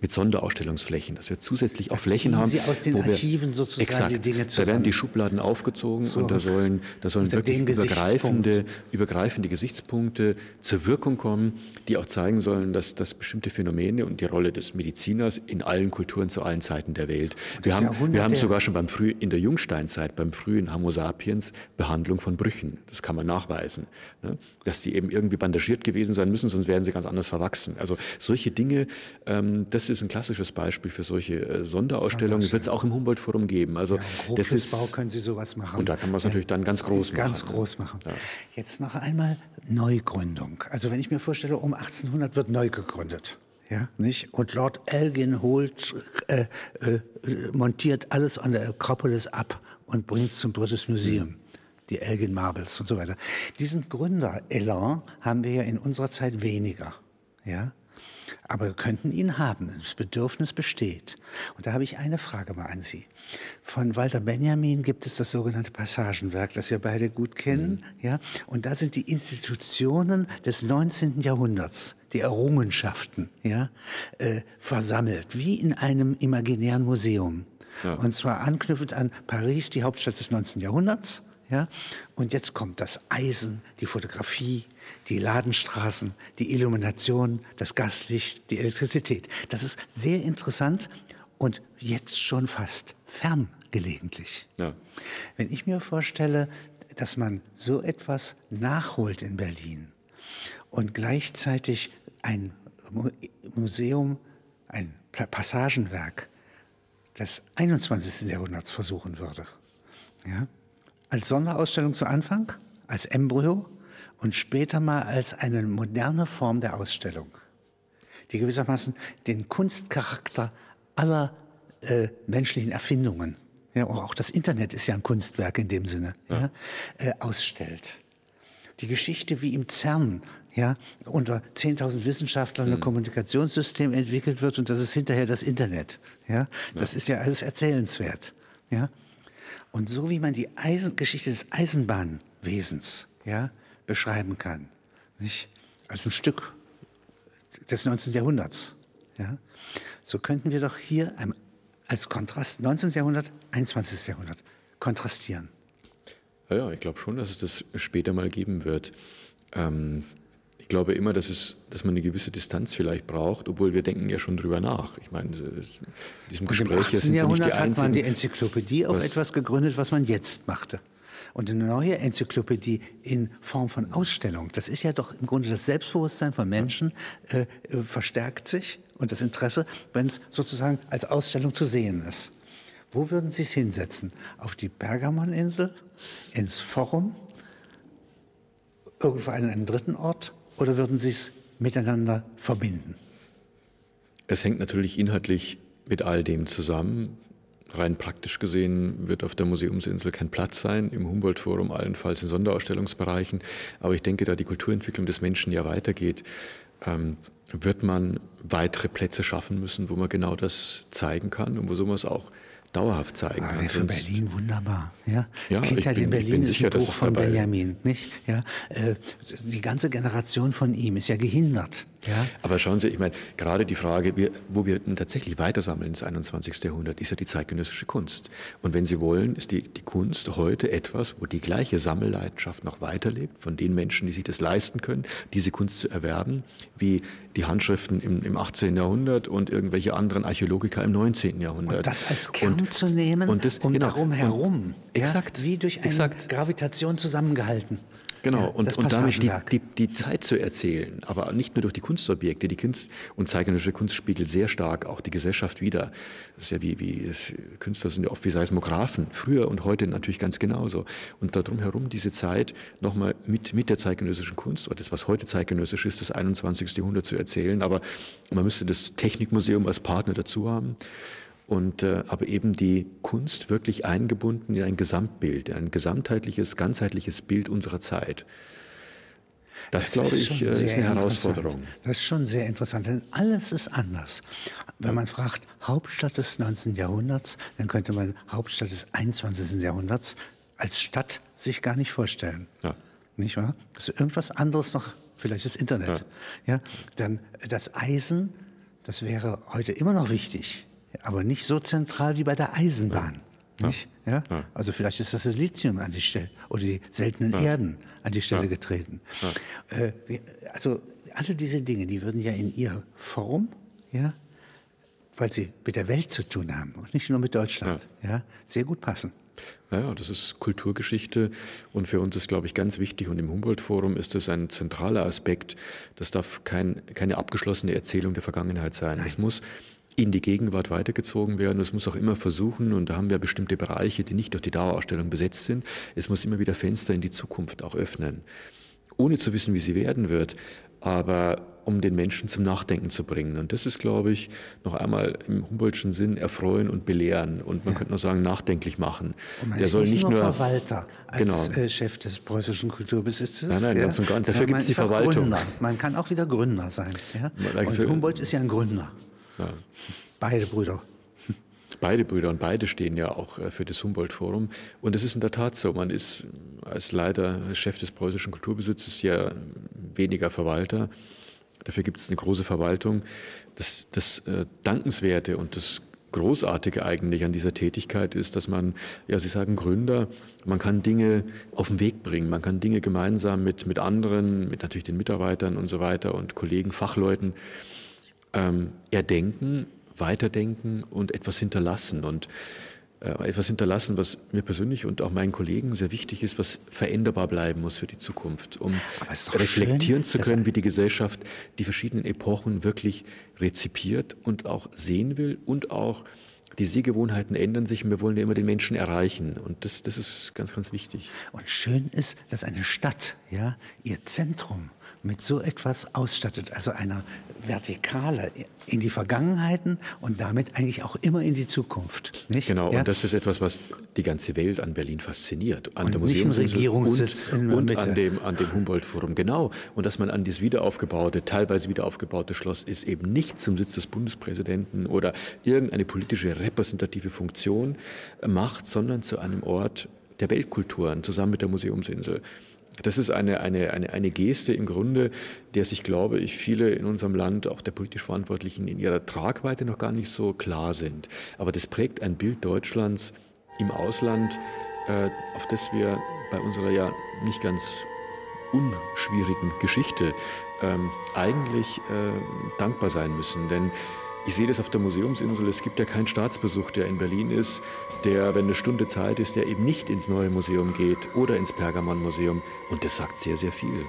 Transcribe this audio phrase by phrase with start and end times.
[0.01, 2.47] mit Sonderausstellungsflächen, dass wir zusätzlich auch Flächen haben.
[2.47, 4.67] Sie aus den wo Archiven sozusagen exakt, die Dinge zusammen.
[4.67, 6.21] Da werden die Schubladen aufgezogen so.
[6.21, 12.39] und da sollen, da sollen wirklich übergreifende, übergreifende Gesichtspunkte zur Wirkung kommen, die auch zeigen
[12.39, 16.61] sollen, dass, dass bestimmte Phänomene und die Rolle des Mediziners in allen Kulturen zu allen
[16.61, 17.35] Zeiten der Welt.
[17.63, 21.51] Wir haben, wir haben sogar schon beim früh, in der Jungsteinzeit, beim frühen Homo sapiens,
[21.75, 22.77] Behandlung von Brüchen.
[22.87, 23.87] Das kann man nachweisen.
[24.21, 24.37] Ne?
[24.63, 27.75] Dass die eben irgendwie bandagiert gewesen sein müssen, sonst wären sie ganz anders verwachsen.
[27.79, 28.87] Also solche Dinge,
[29.25, 32.51] ähm, das ist ein klassisches Beispiel für solche äh, Sonderausstellungen.
[32.51, 33.77] Wird es auch im Humboldt-Forum geben.
[33.77, 34.03] Also ja,
[34.35, 35.79] das ist Bau können Sie sowas machen.
[35.79, 37.17] Und da kann man es natürlich dann ganz groß machen.
[37.17, 37.99] Ganz groß machen.
[38.05, 38.11] Ja.
[38.55, 39.37] Jetzt noch einmal
[39.67, 40.63] Neugründung.
[40.69, 43.37] Also wenn ich mir vorstelle, um 1800 wird neu gegründet.
[43.69, 44.33] Ja, nicht?
[44.33, 45.93] Und Lord Elgin holt,
[46.27, 46.45] äh,
[46.81, 46.99] äh,
[47.53, 51.35] montiert alles an der Akropolis ab und bringt es zum British Museum.
[51.89, 53.15] Die Elgin Marbles und so weiter.
[53.59, 56.93] Diesen Gründer-Elan haben wir ja in unserer Zeit weniger.
[57.45, 57.71] Ja?
[58.47, 59.71] Aber wir könnten ihn haben.
[59.79, 61.17] Das Bedürfnis besteht.
[61.55, 63.05] Und da habe ich eine Frage mal an Sie.
[63.63, 67.83] Von Walter Benjamin gibt es das sogenannte Passagenwerk, das wir beide gut kennen.
[67.99, 68.05] Mhm.
[68.07, 68.19] Ja?
[68.47, 71.21] Und da sind die Institutionen des 19.
[71.21, 73.69] Jahrhunderts, die Errungenschaften, ja,
[74.17, 77.45] äh, versammelt, wie in einem imaginären Museum.
[77.83, 77.93] Ja.
[77.93, 80.61] Und zwar anknüpfend an Paris, die Hauptstadt des 19.
[80.61, 81.23] Jahrhunderts.
[81.49, 81.67] Ja?
[82.15, 84.65] Und jetzt kommt das Eisen, die Fotografie,
[85.07, 89.27] die Ladenstraßen, die Illumination, das Gaslicht, die Elektrizität.
[89.49, 90.89] Das ist sehr interessant
[91.37, 94.47] und jetzt schon fast fern gelegentlich.
[94.57, 94.73] Ja.
[95.37, 96.49] Wenn ich mir vorstelle,
[96.95, 99.91] dass man so etwas nachholt in Berlin
[100.69, 102.51] und gleichzeitig ein
[103.55, 104.17] Museum,
[104.67, 106.29] ein Passagenwerk
[107.17, 108.29] des 21.
[108.29, 109.45] Jahrhunderts versuchen würde.
[110.25, 110.47] Ja?
[111.09, 112.51] Als Sonderausstellung zu Anfang,
[112.87, 113.65] als Embryo
[114.19, 117.31] und später mal als eine moderne Form der Ausstellung,
[118.31, 118.93] die gewissermaßen
[119.27, 120.51] den Kunstcharakter
[120.95, 121.33] aller
[121.81, 123.37] äh, menschlichen Erfindungen,
[123.73, 126.39] ja, auch das Internet ist ja ein Kunstwerk in dem Sinne, ja.
[126.39, 126.51] Ja,
[126.97, 127.97] äh, ausstellt.
[128.79, 130.21] Die Geschichte, wie im CERN
[130.55, 132.75] ja, unter 10.000 Wissenschaftlern mhm.
[132.75, 135.99] ein Kommunikationssystem entwickelt wird und das ist hinterher das Internet.
[136.27, 138.33] Ja, das ist ja alles erzählenswert.
[138.69, 138.89] Ja,
[139.71, 143.51] und so wie man die Eisen Geschichte des Eisenbahnwesens ja,
[143.89, 144.69] beschreiben kann,
[145.17, 145.49] nicht?
[145.87, 146.53] also ein Stück
[147.71, 148.13] des 19.
[148.13, 148.75] Jahrhunderts,
[149.17, 149.39] ja,
[150.03, 151.11] so könnten wir doch hier
[151.87, 152.91] als Kontrast 19.
[152.91, 154.07] Jahrhundert, 21.
[154.07, 154.43] Jahrhundert
[154.79, 155.49] kontrastieren.
[156.51, 158.91] Ja, ja ich glaube schon, dass es das später mal geben wird.
[159.53, 160.03] Ähm,
[160.59, 164.07] ich glaube immer, dass, es, dass man eine gewisse Distanz vielleicht braucht, obwohl wir denken
[164.07, 164.99] ja schon drüber nach.
[164.99, 165.61] Ich meine, in
[166.29, 167.13] diesem Gespräch Im 18.
[167.15, 170.79] Jahrhundert hat man die Enzyklopädie auf etwas gegründet, was man jetzt machte.
[171.33, 175.65] Und eine neue Enzyklopädie in Form von Ausstellung, das ist ja doch im Grunde das
[175.65, 176.93] Selbstbewusstsein von Menschen,
[177.29, 182.33] äh, äh, verstärkt sich und das Interesse, wenn es sozusagen als Ausstellung zu sehen ist.
[182.91, 184.11] Wo würden Sie es hinsetzen?
[184.37, 185.75] Auf die Pergamoninsel?
[186.33, 187.15] Ins Forum?
[188.99, 190.33] Irgendwo an einen dritten Ort?
[190.59, 192.95] oder würden Sie es miteinander verbinden?
[194.27, 195.57] Es hängt natürlich inhaltlich
[195.87, 197.17] mit all dem zusammen.
[197.73, 203.39] Rein praktisch gesehen wird auf der Museumsinsel kein Platz sein, im Humboldt-Forum allenfalls in Sonderausstellungsbereichen.
[203.79, 206.23] Aber ich denke, da die Kulturentwicklung des Menschen ja weitergeht,
[206.85, 207.17] ähm,
[207.51, 212.05] wird man weitere Plätze schaffen müssen, wo man genau das zeigen kann und wo sowas
[212.05, 212.31] auch
[212.73, 213.69] dauerhaft zeigen ah, kann.
[213.69, 214.93] Für Berlin wunderbar.
[215.05, 215.27] Ja?
[215.49, 217.77] ja Kindheit bin, in Berlin ist sicher, ein Buch von Benjamin.
[217.83, 218.11] Nicht?
[218.27, 218.43] Ja?
[218.69, 218.95] Äh,
[219.43, 221.87] die ganze Generation von ihm ist ja gehindert.
[222.07, 222.27] Ja?
[222.41, 226.63] Aber schauen Sie, ich meine, gerade die Frage, wo wir tatsächlich weitersammeln ins 21.
[226.63, 228.29] Jahrhundert, ist ja die zeitgenössische Kunst.
[228.61, 232.79] Und wenn Sie wollen, ist die, die Kunst heute etwas, wo die gleiche Sammelleidenschaft noch
[232.81, 236.43] weiterlebt, von den Menschen, die sich das leisten können, diese Kunst zu erwerben,
[236.77, 237.01] wie
[237.35, 238.75] die Handschriften im, im 18.
[238.75, 241.41] Jahrhundert und irgendwelche anderen Archäologiker im 19.
[241.41, 241.77] Jahrhundert.
[241.77, 244.53] Und das als Kern und, zu nehmen und, das, und genau, darum herum.
[244.53, 245.39] Und, exakt.
[245.39, 246.29] Ja, wie durch eine exakt.
[246.29, 247.79] Gravitation zusammengehalten.
[248.21, 251.73] Genau, ja, und, und damit die, die, die, Zeit zu erzählen, aber nicht nur durch
[251.73, 252.47] die Kunstobjekte.
[252.47, 255.91] Die Kunst und zeitgenössische Kunst spiegelt sehr stark auch die Gesellschaft wider.
[256.35, 257.11] Das ist ja wie, wie
[257.59, 260.85] Künstler sind ja oft wie Seismographen, früher und heute natürlich ganz genauso.
[261.19, 265.25] Und darum herum diese Zeit nochmal mit, mit der zeitgenössischen Kunst, oder das, was heute
[265.25, 266.75] zeitgenössisch ist, das 21.
[266.77, 267.61] Jahrhundert zu erzählen.
[267.61, 267.81] Aber
[268.31, 270.75] man müsste das Technikmuseum als Partner dazu haben
[271.49, 277.23] und äh, aber eben die Kunst wirklich eingebunden in ein Gesamtbild, in ein gesamtheitliches, ganzheitliches
[277.23, 278.27] Bild unserer Zeit.
[279.71, 281.63] Das, das glaube ich, äh, ist, ist eine Herausforderung.
[281.83, 284.21] Das ist schon sehr interessant, denn alles ist anders.
[284.77, 286.75] Wenn man fragt, Hauptstadt des 19.
[286.75, 289.59] Jahrhunderts, dann könnte man Hauptstadt des 21.
[289.59, 290.15] Jahrhunderts
[290.57, 292.47] als Stadt sich gar nicht vorstellen.
[292.61, 292.75] Ja.
[293.17, 293.55] Nicht wahr?
[293.73, 296.05] Das ist irgendwas anderes noch, vielleicht das Internet.
[296.45, 296.53] Ja.
[296.53, 296.61] ja.
[296.95, 298.33] Dann das Eisen,
[298.83, 300.67] das wäre heute immer noch wichtig,
[301.01, 303.21] aber nicht so zentral wie bei der Eisenbahn.
[303.61, 303.89] Nicht?
[304.05, 304.23] Ja.
[304.29, 304.45] ja?
[304.53, 307.41] Also vielleicht ist das das Lithium an die Stelle oder die seltenen ja.
[307.41, 309.01] Erden an die Stelle getreten.
[309.69, 309.91] Äh,
[310.53, 310.81] also
[311.13, 313.49] alle diese Dinge, die würden ja in ihrer Form,
[313.91, 314.13] ja,
[315.17, 318.63] weil sie mit der Welt zu tun haben und nicht nur mit Deutschland, ja, sehr
[318.63, 319.11] gut passen.
[319.71, 321.31] Ja, das ist Kulturgeschichte
[321.71, 325.05] und für uns ist, glaube ich, ganz wichtig und im Humboldt-Forum ist das ein zentraler
[325.05, 325.55] Aspekt.
[325.95, 329.01] Das darf kein, keine abgeschlossene Erzählung der Vergangenheit sein.
[329.05, 329.41] Es muss
[330.01, 331.59] in die Gegenwart weitergezogen werden.
[331.59, 334.51] Es muss auch immer versuchen, und da haben wir bestimmte Bereiche, die nicht durch die
[334.51, 338.21] Dauerausstellung besetzt sind, es muss immer wieder Fenster in die Zukunft auch öffnen.
[338.97, 340.35] Ohne zu wissen, wie sie werden wird,
[340.81, 343.37] aber um den Menschen zum Nachdenken zu bringen.
[343.37, 344.29] Und das ist, glaube ich,
[344.63, 349.13] noch einmal im Humboldtschen Sinn erfreuen und belehren und man könnte noch sagen, nachdenklich machen.
[349.59, 351.45] Der soll nicht nur, nur Verwalter als genau.
[351.51, 353.49] Äh, Chef des preußischen Kulturbesitzes.
[353.49, 353.83] Nein, nein, ja.
[353.83, 354.29] ganz und gar nicht.
[354.29, 355.13] Dafür gibt es die Verwaltung.
[355.13, 355.41] Gründer.
[355.59, 356.93] Man kann auch wieder Gründer sein.
[357.13, 357.31] Ja?
[357.61, 358.91] Und Humboldt ist ja ein Gründer.
[359.39, 359.53] Ja.
[360.19, 360.81] Beide Brüder.
[361.81, 364.49] Beide Brüder und beide stehen ja auch äh, für das Humboldt-Forum.
[364.81, 366.25] Und es ist in der Tat so, man ist
[366.61, 369.31] als Leiter, Chef des preußischen Kulturbesitzes ja
[369.95, 370.89] weniger Verwalter.
[371.63, 373.03] Dafür gibt es eine große Verwaltung.
[373.55, 375.81] Das, das äh, Dankenswerte und das
[376.11, 378.73] Großartige eigentlich an dieser Tätigkeit ist, dass man,
[379.07, 380.07] ja, Sie sagen Gründer,
[380.45, 381.23] man kann Dinge
[381.53, 385.57] auf den Weg bringen, man kann Dinge gemeinsam mit, mit anderen, mit natürlich den Mitarbeitern
[385.57, 387.33] und so weiter und Kollegen, Fachleuten
[388.33, 389.67] ähm, erdenken,
[389.97, 392.03] weiterdenken und etwas hinterlassen.
[392.03, 392.27] Und
[393.01, 397.29] äh, etwas hinterlassen, was mir persönlich und auch meinen Kollegen sehr wichtig ist, was veränderbar
[397.29, 398.73] bleiben muss für die Zukunft, um
[399.09, 401.21] reflektieren schön, zu können, wie die Gesellschaft
[401.59, 403.05] die verschiedenen Epochen wirklich
[403.39, 406.03] rezipiert und auch sehen will und auch
[406.57, 409.37] die Sehgewohnheiten ändern sich und wir wollen ja immer den Menschen erreichen.
[409.37, 411.09] Und das, das ist ganz, ganz wichtig.
[411.31, 414.71] Und schön ist, dass eine Stadt, ja, ihr Zentrum
[415.03, 417.03] mit so etwas ausstattet, also einer
[417.45, 418.31] Vertikale
[418.65, 422.25] in die Vergangenheiten und damit eigentlich auch immer in die Zukunft.
[422.29, 422.47] Nicht?
[422.47, 422.79] Genau, ja?
[422.79, 423.59] und das ist etwas, was
[423.97, 425.75] die ganze Welt an Berlin fasziniert.
[425.75, 429.15] An und der Museumsinsel und, und an dem, an dem Humboldt-Forum.
[429.15, 429.51] Genau.
[429.75, 433.87] Und dass man an dieses wiederaufgebaute, teilweise wiederaufgebaute Schloss ist eben nicht zum Sitz des
[433.87, 435.13] Bundespräsidenten oder
[435.43, 437.77] irgendeine politische repräsentative Funktion
[438.25, 439.87] macht, sondern zu einem Ort
[440.19, 442.21] der Weltkulturen zusammen mit der Museumsinsel.
[442.83, 445.11] Das ist eine, eine, eine, eine Geste im Grunde,
[445.53, 449.65] der sich, glaube ich, viele in unserem Land, auch der politisch Verantwortlichen, in ihrer Tragweite
[449.65, 451.09] noch gar nicht so klar sind.
[451.37, 453.13] Aber das prägt ein Bild Deutschlands
[453.59, 454.39] im Ausland,
[454.87, 455.99] äh, auf das wir
[456.31, 456.91] bei unserer ja
[457.25, 457.61] nicht ganz
[458.51, 460.13] unschwierigen Geschichte
[460.61, 462.11] ähm, eigentlich äh,
[462.57, 463.47] dankbar sein müssen.
[463.49, 463.71] Denn
[464.29, 465.47] ich sehe das auf der Museumsinsel.
[465.47, 467.63] Es gibt ja keinen Staatsbesuch, der in Berlin ist,
[468.03, 471.51] der, wenn eine Stunde Zeit ist, der eben nicht ins neue Museum geht oder ins
[471.51, 472.43] Pergamonmuseum.
[472.69, 473.87] Und das sagt sehr, sehr viel.